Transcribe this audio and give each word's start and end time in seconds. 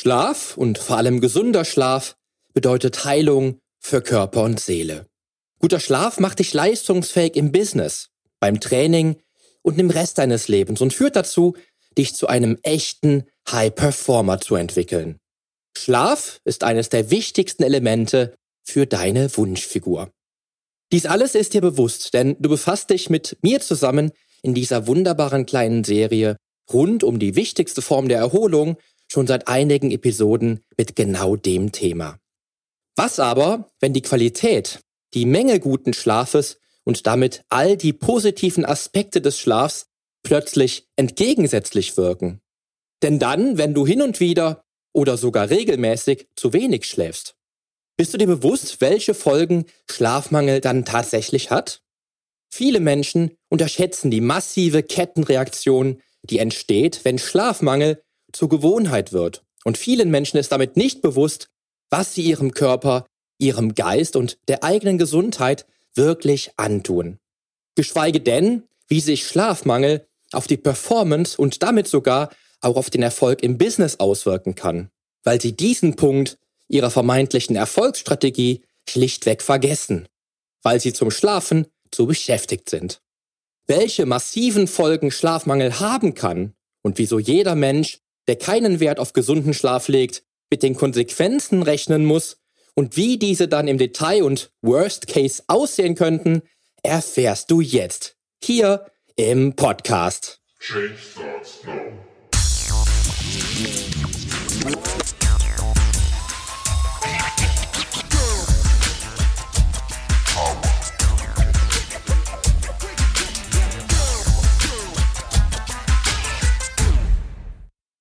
Schlaf 0.00 0.56
und 0.56 0.78
vor 0.78 0.96
allem 0.96 1.20
gesunder 1.20 1.66
Schlaf 1.66 2.16
bedeutet 2.54 3.04
Heilung 3.04 3.60
für 3.80 4.00
Körper 4.00 4.44
und 4.44 4.58
Seele. 4.58 5.04
Guter 5.58 5.78
Schlaf 5.78 6.18
macht 6.18 6.38
dich 6.38 6.54
leistungsfähig 6.54 7.36
im 7.36 7.52
Business, 7.52 8.08
beim 8.38 8.60
Training 8.60 9.20
und 9.60 9.78
im 9.78 9.90
Rest 9.90 10.16
deines 10.16 10.48
Lebens 10.48 10.80
und 10.80 10.94
führt 10.94 11.16
dazu, 11.16 11.54
dich 11.98 12.14
zu 12.14 12.28
einem 12.28 12.56
echten 12.62 13.24
High 13.50 13.74
Performer 13.74 14.40
zu 14.40 14.54
entwickeln. 14.54 15.18
Schlaf 15.76 16.40
ist 16.44 16.64
eines 16.64 16.88
der 16.88 17.10
wichtigsten 17.10 17.62
Elemente 17.62 18.34
für 18.62 18.86
deine 18.86 19.36
Wunschfigur. 19.36 20.10
Dies 20.92 21.04
alles 21.04 21.34
ist 21.34 21.52
dir 21.52 21.60
bewusst, 21.60 22.14
denn 22.14 22.36
du 22.40 22.48
befasst 22.48 22.88
dich 22.88 23.10
mit 23.10 23.36
mir 23.42 23.60
zusammen 23.60 24.12
in 24.40 24.54
dieser 24.54 24.86
wunderbaren 24.86 25.44
kleinen 25.44 25.84
Serie 25.84 26.38
rund 26.72 27.04
um 27.04 27.18
die 27.18 27.36
wichtigste 27.36 27.82
Form 27.82 28.08
der 28.08 28.18
Erholung 28.18 28.78
schon 29.10 29.26
seit 29.26 29.48
einigen 29.48 29.90
Episoden 29.90 30.60
mit 30.76 30.96
genau 30.96 31.36
dem 31.36 31.72
Thema. 31.72 32.18
Was 32.96 33.18
aber, 33.18 33.70
wenn 33.80 33.92
die 33.92 34.02
Qualität, 34.02 34.80
die 35.14 35.26
Menge 35.26 35.58
guten 35.58 35.94
Schlafes 35.94 36.58
und 36.84 37.06
damit 37.06 37.42
all 37.48 37.76
die 37.76 37.92
positiven 37.92 38.64
Aspekte 38.64 39.20
des 39.20 39.38
Schlafs 39.38 39.86
plötzlich 40.22 40.86
entgegensätzlich 40.96 41.96
wirken? 41.96 42.40
Denn 43.02 43.18
dann, 43.18 43.58
wenn 43.58 43.74
du 43.74 43.86
hin 43.86 44.02
und 44.02 44.20
wieder 44.20 44.64
oder 44.92 45.16
sogar 45.16 45.50
regelmäßig 45.50 46.28
zu 46.36 46.52
wenig 46.52 46.84
schläfst. 46.84 47.34
Bist 47.96 48.14
du 48.14 48.18
dir 48.18 48.26
bewusst, 48.26 48.80
welche 48.80 49.14
Folgen 49.14 49.66
Schlafmangel 49.90 50.60
dann 50.60 50.84
tatsächlich 50.84 51.50
hat? 51.50 51.82
Viele 52.52 52.80
Menschen 52.80 53.36
unterschätzen 53.48 54.10
die 54.10 54.20
massive 54.20 54.82
Kettenreaktion, 54.82 56.00
die 56.22 56.38
entsteht, 56.38 57.04
wenn 57.04 57.18
Schlafmangel 57.18 58.02
zur 58.32 58.48
Gewohnheit 58.48 59.12
wird. 59.12 59.42
Und 59.64 59.78
vielen 59.78 60.10
Menschen 60.10 60.38
ist 60.38 60.52
damit 60.52 60.76
nicht 60.76 61.02
bewusst, 61.02 61.48
was 61.90 62.14
sie 62.14 62.22
ihrem 62.22 62.52
Körper, 62.52 63.06
ihrem 63.38 63.74
Geist 63.74 64.16
und 64.16 64.38
der 64.48 64.64
eigenen 64.64 64.98
Gesundheit 64.98 65.66
wirklich 65.94 66.52
antun. 66.56 67.18
Geschweige 67.74 68.20
denn, 68.20 68.64
wie 68.88 69.00
sich 69.00 69.26
Schlafmangel 69.26 70.06
auf 70.32 70.46
die 70.46 70.56
Performance 70.56 71.40
und 71.40 71.62
damit 71.62 71.88
sogar 71.88 72.30
auch 72.60 72.76
auf 72.76 72.90
den 72.90 73.02
Erfolg 73.02 73.42
im 73.42 73.58
Business 73.58 73.98
auswirken 74.00 74.54
kann, 74.54 74.90
weil 75.24 75.40
sie 75.40 75.56
diesen 75.56 75.96
Punkt 75.96 76.38
ihrer 76.68 76.90
vermeintlichen 76.90 77.56
Erfolgsstrategie 77.56 78.62
schlichtweg 78.88 79.42
vergessen, 79.42 80.08
weil 80.62 80.80
sie 80.80 80.92
zum 80.92 81.10
Schlafen 81.10 81.66
zu 81.90 82.06
beschäftigt 82.06 82.70
sind. 82.70 83.00
Welche 83.66 84.06
massiven 84.06 84.66
Folgen 84.66 85.10
Schlafmangel 85.10 85.80
haben 85.80 86.14
kann 86.14 86.54
und 86.82 86.98
wieso 86.98 87.18
jeder 87.18 87.54
Mensch, 87.54 87.98
der 88.30 88.36
keinen 88.36 88.78
Wert 88.78 89.00
auf 89.00 89.12
gesunden 89.12 89.54
Schlaf 89.54 89.88
legt, 89.88 90.22
mit 90.50 90.62
den 90.62 90.76
Konsequenzen 90.76 91.64
rechnen 91.64 92.04
muss 92.04 92.38
und 92.74 92.96
wie 92.96 93.18
diese 93.18 93.48
dann 93.48 93.66
im 93.66 93.76
Detail 93.76 94.22
und 94.22 94.52
Worst 94.62 95.08
Case 95.08 95.42
aussehen 95.48 95.96
erfährst 96.84 97.50
du 97.50 97.60
jetzt 97.60 98.14
hier 98.40 98.86
im 99.16 99.56
Podcast. 99.56 100.40
Change 100.60 100.96
starts 100.96 101.64
now. 101.64 101.74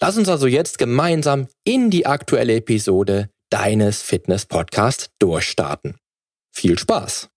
Lass 0.00 0.16
uns 0.16 0.28
also 0.28 0.46
jetzt 0.46 0.78
gemeinsam 0.78 1.48
in 1.64 1.90
die 1.90 2.06
aktuelle 2.06 2.54
Episode 2.54 3.30
deines 3.50 4.00
Fitness-Podcasts 4.00 5.10
durchstarten. 5.18 5.96
Viel 6.54 6.78
Spaß! 6.78 7.28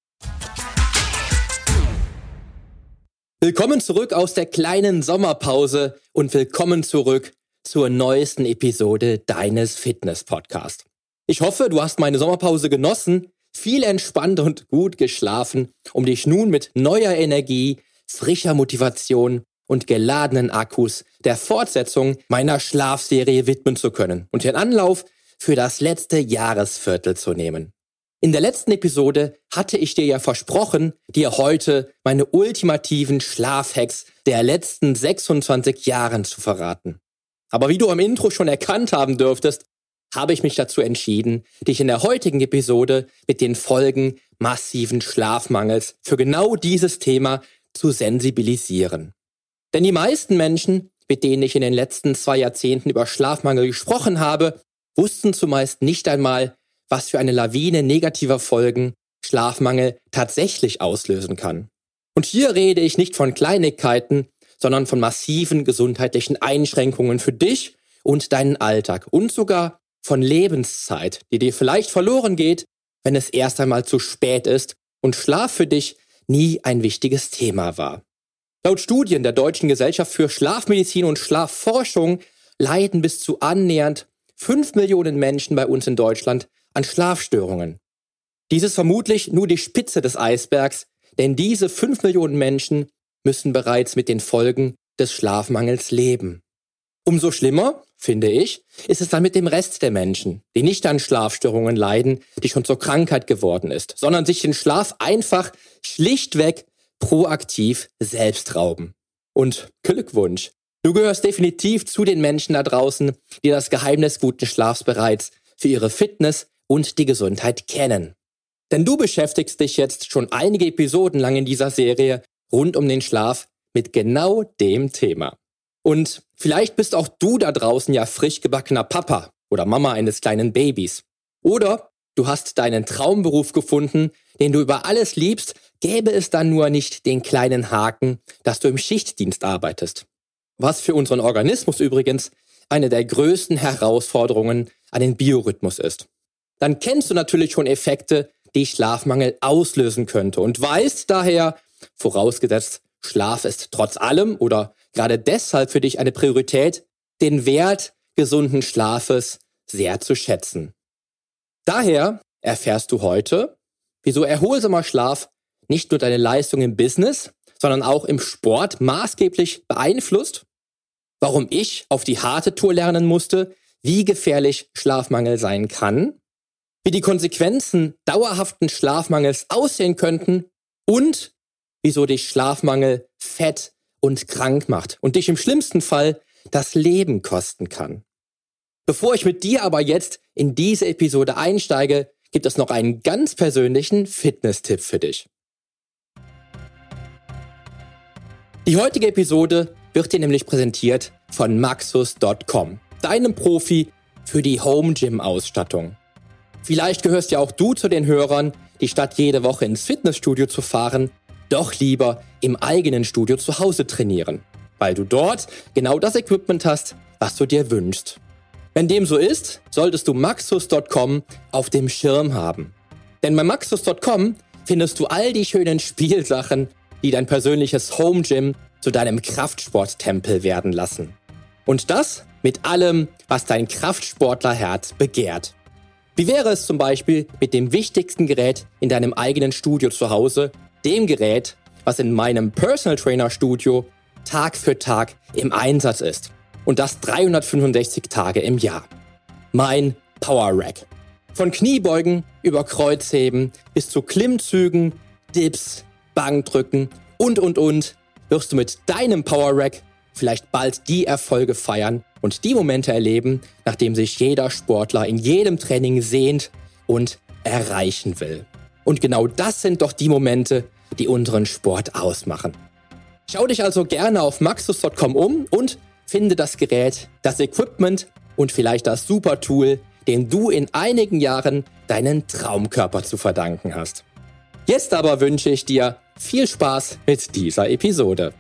Willkommen 3.43 3.81
zurück 3.81 4.13
aus 4.13 4.35
der 4.35 4.45
kleinen 4.45 5.01
Sommerpause 5.01 5.99
und 6.13 6.31
willkommen 6.35 6.83
zurück 6.83 7.33
zur 7.63 7.89
neuesten 7.89 8.45
Episode 8.45 9.17
deines 9.17 9.75
Fitness-Podcasts. 9.77 10.85
Ich 11.25 11.41
hoffe, 11.41 11.67
du 11.67 11.81
hast 11.81 11.99
meine 11.99 12.19
Sommerpause 12.19 12.69
genossen, 12.69 13.31
viel 13.57 13.81
entspannt 13.81 14.39
und 14.39 14.67
gut 14.67 14.99
geschlafen, 14.99 15.71
um 15.93 16.05
dich 16.05 16.27
nun 16.27 16.51
mit 16.51 16.69
neuer 16.75 17.13
Energie, 17.13 17.81
frischer 18.05 18.53
Motivation 18.53 19.45
und 19.71 19.87
geladenen 19.87 20.51
Akkus 20.51 21.05
der 21.23 21.37
Fortsetzung 21.37 22.17
meiner 22.27 22.59
Schlafserie 22.59 23.47
widmen 23.47 23.77
zu 23.77 23.91
können 23.91 24.27
und 24.29 24.43
den 24.43 24.57
Anlauf 24.57 25.05
für 25.39 25.55
das 25.55 25.79
letzte 25.79 26.19
Jahresviertel 26.19 27.15
zu 27.15 27.31
nehmen. 27.31 27.71
In 28.19 28.33
der 28.33 28.41
letzten 28.41 28.73
Episode 28.73 29.39
hatte 29.49 29.77
ich 29.77 29.95
dir 29.95 30.05
ja 30.05 30.19
versprochen, 30.19 30.91
dir 31.07 31.37
heute 31.37 31.89
meine 32.03 32.25
ultimativen 32.25 33.21
Schlafhacks 33.21 34.07
der 34.25 34.43
letzten 34.43 34.93
26 34.93 35.85
Jahren 35.85 36.25
zu 36.25 36.41
verraten. 36.41 36.99
Aber 37.49 37.69
wie 37.69 37.77
du 37.77 37.89
am 37.89 37.99
Intro 37.99 38.29
schon 38.29 38.49
erkannt 38.49 38.91
haben 38.91 39.17
dürftest, 39.17 39.63
habe 40.13 40.33
ich 40.33 40.43
mich 40.43 40.55
dazu 40.55 40.81
entschieden, 40.81 41.45
dich 41.65 41.79
in 41.79 41.87
der 41.87 42.03
heutigen 42.03 42.41
Episode 42.41 43.07
mit 43.25 43.39
den 43.39 43.55
Folgen 43.55 44.19
massiven 44.37 44.99
Schlafmangels 44.99 45.95
für 46.01 46.17
genau 46.17 46.57
dieses 46.57 46.99
Thema 46.99 47.41
zu 47.73 47.91
sensibilisieren. 47.91 49.13
Denn 49.73 49.83
die 49.83 49.91
meisten 49.91 50.37
Menschen, 50.37 50.91
mit 51.07 51.23
denen 51.23 51.43
ich 51.43 51.55
in 51.55 51.61
den 51.61 51.73
letzten 51.73 52.15
zwei 52.15 52.37
Jahrzehnten 52.37 52.89
über 52.89 53.05
Schlafmangel 53.05 53.67
gesprochen 53.67 54.19
habe, 54.19 54.61
wussten 54.95 55.33
zumeist 55.33 55.81
nicht 55.81 56.07
einmal, 56.07 56.55
was 56.89 57.09
für 57.09 57.19
eine 57.19 57.31
Lawine 57.31 57.83
negativer 57.83 58.39
Folgen 58.39 58.93
Schlafmangel 59.25 59.97
tatsächlich 60.11 60.81
auslösen 60.81 61.35
kann. 61.35 61.69
Und 62.15 62.25
hier 62.25 62.55
rede 62.55 62.81
ich 62.81 62.97
nicht 62.97 63.15
von 63.15 63.33
Kleinigkeiten, 63.33 64.27
sondern 64.57 64.85
von 64.85 64.99
massiven 64.99 65.63
gesundheitlichen 65.63 66.41
Einschränkungen 66.41 67.19
für 67.19 67.33
dich 67.33 67.75
und 68.03 68.33
deinen 68.33 68.57
Alltag 68.57 69.07
und 69.11 69.31
sogar 69.31 69.79
von 70.03 70.21
Lebenszeit, 70.21 71.21
die 71.31 71.39
dir 71.39 71.53
vielleicht 71.53 71.89
verloren 71.89 72.35
geht, 72.35 72.65
wenn 73.03 73.15
es 73.15 73.29
erst 73.29 73.59
einmal 73.59 73.85
zu 73.85 73.99
spät 73.99 74.47
ist 74.47 74.75
und 75.01 75.15
Schlaf 75.15 75.51
für 75.51 75.67
dich 75.67 75.97
nie 76.27 76.59
ein 76.63 76.83
wichtiges 76.83 77.29
Thema 77.29 77.77
war. 77.77 78.03
Laut 78.63 78.79
Studien 78.79 79.23
der 79.23 79.31
Deutschen 79.31 79.69
Gesellschaft 79.69 80.11
für 80.11 80.29
Schlafmedizin 80.29 81.05
und 81.05 81.17
Schlafforschung 81.17 82.19
leiden 82.59 83.01
bis 83.01 83.19
zu 83.19 83.39
annähernd 83.39 84.07
5 84.35 84.75
Millionen 84.75 85.15
Menschen 85.15 85.55
bei 85.55 85.65
uns 85.65 85.87
in 85.87 85.95
Deutschland 85.95 86.47
an 86.75 86.83
Schlafstörungen. 86.83 87.79
Dies 88.51 88.61
ist 88.61 88.75
vermutlich 88.75 89.31
nur 89.31 89.47
die 89.47 89.57
Spitze 89.57 90.01
des 90.01 90.15
Eisbergs, 90.15 90.85
denn 91.17 91.35
diese 91.35 91.69
5 91.69 92.03
Millionen 92.03 92.37
Menschen 92.37 92.85
müssen 93.23 93.51
bereits 93.51 93.95
mit 93.95 94.07
den 94.07 94.19
Folgen 94.19 94.75
des 94.99 95.11
Schlafmangels 95.11 95.89
leben. 95.89 96.43
Umso 97.03 97.31
schlimmer, 97.31 97.83
finde 97.97 98.29
ich, 98.29 98.63
ist 98.87 99.01
es 99.01 99.09
dann 99.09 99.23
mit 99.23 99.33
dem 99.33 99.47
Rest 99.47 99.81
der 99.81 99.89
Menschen, 99.89 100.43
die 100.55 100.61
nicht 100.61 100.85
an 100.85 100.99
Schlafstörungen 100.99 101.75
leiden, 101.75 102.19
die 102.43 102.49
schon 102.49 102.63
zur 102.63 102.77
Krankheit 102.77 103.25
geworden 103.25 103.71
ist, 103.71 103.95
sondern 103.97 104.27
sich 104.27 104.41
den 104.41 104.53
Schlaf 104.53 104.95
einfach 104.99 105.51
schlichtweg 105.81 106.65
proaktiv 107.01 107.89
selbst 107.99 108.55
rauben. 108.55 108.93
Und 109.33 109.69
Glückwunsch. 109.83 110.51
Du 110.83 110.93
gehörst 110.93 111.25
definitiv 111.25 111.85
zu 111.85 112.05
den 112.05 112.21
Menschen 112.21 112.53
da 112.53 112.63
draußen, 112.63 113.11
die 113.43 113.49
das 113.49 113.69
Geheimnis 113.69 114.19
guten 114.19 114.45
Schlafs 114.45 114.85
bereits 114.85 115.31
für 115.57 115.67
ihre 115.67 115.89
Fitness 115.89 116.47
und 116.67 116.97
die 116.97 117.05
Gesundheit 117.05 117.67
kennen. 117.67 118.15
Denn 118.71 118.85
du 118.85 118.95
beschäftigst 118.95 119.59
dich 119.59 119.75
jetzt 119.77 120.09
schon 120.09 120.31
einige 120.31 120.65
Episoden 120.65 121.19
lang 121.19 121.35
in 121.35 121.45
dieser 121.45 121.69
Serie 121.69 122.23
rund 122.51 122.77
um 122.77 122.87
den 122.87 123.01
Schlaf 123.01 123.47
mit 123.73 123.93
genau 123.93 124.43
dem 124.43 124.91
Thema. 124.91 125.37
Und 125.83 126.23
vielleicht 126.35 126.75
bist 126.75 126.95
auch 126.95 127.07
du 127.07 127.37
da 127.37 127.51
draußen 127.51 127.93
ja 127.93 128.05
frisch 128.05 128.41
gebackener 128.41 128.83
Papa 128.83 129.31
oder 129.49 129.65
Mama 129.65 129.91
eines 129.91 130.21
kleinen 130.21 130.53
Babys. 130.53 131.03
Oder 131.43 131.91
du 132.15 132.27
hast 132.27 132.57
deinen 132.57 132.85
Traumberuf 132.85 133.51
gefunden, 133.51 134.11
den 134.39 134.51
du 134.51 134.61
über 134.61 134.85
alles 134.85 135.15
liebst, 135.15 135.55
gäbe 135.81 136.11
es 136.11 136.29
dann 136.29 136.49
nur 136.49 136.69
nicht 136.69 137.05
den 137.05 137.21
kleinen 137.21 137.71
Haken, 137.71 138.19
dass 138.43 138.59
du 138.59 138.69
im 138.69 138.77
Schichtdienst 138.77 139.43
arbeitest. 139.43 140.05
Was 140.57 140.79
für 140.79 140.95
unseren 140.95 141.19
Organismus 141.19 141.79
übrigens 141.79 142.31
eine 142.69 142.87
der 142.87 143.03
größten 143.03 143.57
Herausforderungen 143.57 144.69
an 144.91 145.01
den 145.01 145.17
Biorhythmus 145.17 145.79
ist. 145.79 146.07
Dann 146.59 146.79
kennst 146.79 147.09
du 147.09 147.13
natürlich 147.13 147.51
schon 147.51 147.65
Effekte, 147.65 148.31
die 148.55 148.65
Schlafmangel 148.65 149.37
auslösen 149.41 150.05
könnte 150.05 150.41
und 150.41 150.61
weißt 150.61 151.09
daher, 151.09 151.57
vorausgesetzt, 151.95 152.81
Schlaf 153.03 153.45
ist 153.45 153.71
trotz 153.71 153.97
allem 153.97 154.35
oder 154.37 154.75
gerade 154.93 155.17
deshalb 155.17 155.71
für 155.71 155.81
dich 155.81 155.99
eine 155.99 156.11
Priorität, 156.11 156.85
den 157.19 157.45
Wert 157.45 157.93
gesunden 158.15 158.61
Schlafes 158.61 159.39
sehr 159.65 159.99
zu 159.99 160.15
schätzen. 160.15 160.73
Daher 161.65 162.21
erfährst 162.41 162.91
du 162.91 163.01
heute, 163.01 163.57
wieso 164.03 164.23
erholsamer 164.23 164.83
Schlaf 164.83 165.29
nicht 165.71 165.89
nur 165.89 165.97
deine 165.97 166.17
Leistung 166.17 166.61
im 166.61 166.75
Business, 166.75 167.31
sondern 167.59 167.81
auch 167.81 168.05
im 168.05 168.19
Sport 168.19 168.81
maßgeblich 168.81 169.67
beeinflusst, 169.67 170.45
warum 171.19 171.47
ich 171.49 171.85
auf 171.89 172.03
die 172.03 172.19
harte 172.19 172.53
Tour 172.53 172.73
lernen 172.73 173.05
musste, 173.05 173.55
wie 173.81 174.03
gefährlich 174.03 174.69
Schlafmangel 174.73 175.37
sein 175.37 175.69
kann, 175.69 176.19
wie 176.83 176.91
die 176.91 177.01
Konsequenzen 177.01 177.95
dauerhaften 178.05 178.69
Schlafmangels 178.69 179.45
aussehen 179.49 179.95
könnten 179.95 180.45
und 180.85 181.33
wieso 181.83 182.05
dich 182.05 182.27
Schlafmangel 182.27 183.07
fett 183.17 183.73
und 184.01 184.27
krank 184.27 184.67
macht 184.67 184.97
und 185.01 185.15
dich 185.15 185.29
im 185.29 185.37
schlimmsten 185.37 185.81
Fall 185.81 186.21
das 186.51 186.75
Leben 186.75 187.21
kosten 187.21 187.69
kann. 187.69 188.03
Bevor 188.85 189.13
ich 189.13 189.25
mit 189.25 189.43
dir 189.43 189.63
aber 189.63 189.79
jetzt 189.79 190.19
in 190.33 190.53
diese 190.53 190.87
Episode 190.87 191.37
einsteige, 191.37 192.11
gibt 192.31 192.45
es 192.45 192.57
noch 192.57 192.71
einen 192.71 193.03
ganz 193.03 193.35
persönlichen 193.35 194.07
Fitness-Tipp 194.07 194.81
für 194.81 194.99
dich. 194.99 195.29
Die 198.67 198.77
heutige 198.77 199.07
Episode 199.07 199.73
wird 199.93 200.13
dir 200.13 200.19
nämlich 200.19 200.45
präsentiert 200.45 201.11
von 201.31 201.59
Maxus.com, 201.59 202.79
deinem 203.01 203.33
Profi 203.33 203.87
für 204.23 204.43
die 204.43 204.61
Home 204.61 204.93
Gym 204.93 205.19
Ausstattung. 205.19 205.95
Vielleicht 206.61 207.01
gehörst 207.01 207.31
ja 207.31 207.39
auch 207.39 207.51
du 207.51 207.73
zu 207.73 207.89
den 207.89 208.05
Hörern, 208.05 208.53
die 208.79 208.87
statt 208.87 209.15
jede 209.15 209.41
Woche 209.41 209.65
ins 209.65 209.83
Fitnessstudio 209.85 210.45
zu 210.45 210.61
fahren, 210.61 211.09
doch 211.49 211.73
lieber 211.79 212.21
im 212.39 212.55
eigenen 212.55 213.03
Studio 213.03 213.35
zu 213.37 213.57
Hause 213.57 213.87
trainieren, 213.87 214.41
weil 214.77 214.93
du 214.93 215.05
dort 215.05 215.47
genau 215.73 215.97
das 215.97 216.15
Equipment 216.15 216.63
hast, 216.63 216.95
was 217.17 217.35
du 217.37 217.47
dir 217.47 217.71
wünschst. 217.71 218.19
Wenn 218.75 218.87
dem 218.87 219.07
so 219.07 219.17
ist, 219.17 219.61
solltest 219.71 220.07
du 220.07 220.13
maxus.com 220.13 221.23
auf 221.51 221.71
dem 221.71 221.89
Schirm 221.89 222.35
haben. 222.35 222.75
Denn 223.23 223.35
bei 223.35 223.43
maxus.com 223.43 224.35
findest 224.65 224.99
du 224.99 225.07
all 225.07 225.33
die 225.33 225.45
schönen 225.45 225.79
Spielsachen, 225.79 226.67
die 227.03 227.11
dein 227.11 227.25
persönliches 227.25 227.97
Home 227.97 228.21
Gym 228.21 228.55
zu 228.79 228.91
deinem 228.91 229.21
Kraftsporttempel 229.21 230.43
werden 230.43 230.71
lassen. 230.71 231.13
Und 231.65 231.89
das 231.89 232.25
mit 232.43 232.65
allem, 232.65 233.07
was 233.27 233.45
dein 233.45 233.67
Kraftsportlerherz 233.67 234.93
begehrt. 234.93 235.53
Wie 236.15 236.27
wäre 236.27 236.49
es 236.49 236.65
zum 236.65 236.77
Beispiel 236.77 237.27
mit 237.39 237.53
dem 237.53 237.71
wichtigsten 237.71 238.27
Gerät 238.27 238.65
in 238.79 238.89
deinem 238.89 239.13
eigenen 239.13 239.51
Studio 239.51 239.89
zu 239.89 240.09
Hause, 240.09 240.51
dem 240.83 241.07
Gerät, 241.07 241.55
was 241.85 241.99
in 241.99 242.11
meinem 242.11 242.51
Personal 242.51 242.97
Trainer 242.97 243.29
Studio 243.29 243.85
Tag 244.25 244.55
für 244.55 244.77
Tag 244.77 245.15
im 245.33 245.51
Einsatz 245.51 246.01
ist. 246.01 246.31
Und 246.65 246.79
das 246.79 246.99
365 246.99 248.03
Tage 248.09 248.39
im 248.39 248.57
Jahr. 248.57 248.83
Mein 249.51 249.95
Power 250.19 250.51
Rack. 250.53 250.85
Von 251.33 251.51
Kniebeugen 251.51 252.23
über 252.43 252.63
Kreuzheben 252.63 253.51
bis 253.73 253.89
zu 253.89 254.01
Klimmzügen, 254.01 254.93
Dips, 255.33 255.85
Bankdrücken 256.13 256.89
und 257.17 257.39
und 257.39 257.57
und 257.57 257.95
wirst 258.29 258.51
du 258.51 258.55
mit 258.55 258.79
deinem 258.85 259.23
Power 259.23 259.55
Rack 259.55 259.81
vielleicht 260.13 260.51
bald 260.51 260.87
die 260.87 261.05
Erfolge 261.05 261.55
feiern 261.55 262.03
und 262.21 262.43
die 262.43 262.53
Momente 262.53 262.93
erleben, 262.93 263.41
nachdem 263.65 263.95
sich 263.95 264.19
jeder 264.19 264.49
Sportler 264.49 265.05
in 265.07 265.17
jedem 265.17 265.57
Training 265.57 266.01
sehnt 266.01 266.51
und 266.87 267.19
erreichen 267.43 268.19
will. 268.19 268.45
Und 268.83 269.01
genau 269.01 269.27
das 269.27 269.61
sind 269.61 269.81
doch 269.81 269.93
die 269.93 270.09
Momente, 270.09 270.65
die 270.97 271.07
unseren 271.07 271.45
Sport 271.45 271.95
ausmachen. 271.95 272.53
Schau 273.31 273.47
dich 273.47 273.63
also 273.63 273.85
gerne 273.85 274.21
auf 274.21 274.41
maxus.com 274.41 275.15
um 275.15 275.45
und 275.49 275.77
finde 276.05 276.35
das 276.35 276.57
Gerät, 276.57 277.07
das 277.21 277.39
Equipment 277.39 278.07
und 278.35 278.51
vielleicht 278.51 278.87
das 278.87 279.07
super 279.07 279.39
Tool, 279.39 279.79
dem 280.07 280.29
du 280.29 280.49
in 280.49 280.67
einigen 280.73 281.19
Jahren 281.19 281.63
deinen 281.87 282.27
Traumkörper 282.27 283.03
zu 283.03 283.17
verdanken 283.17 283.75
hast. 283.75 284.03
Jetzt 284.67 284.93
aber 284.93 285.19
wünsche 285.19 285.49
ich 285.49 285.65
dir 285.65 285.97
viel 286.17 286.47
Spaß 286.47 286.99
mit 287.07 287.35
dieser 287.35 287.69
Episode. 287.69 288.33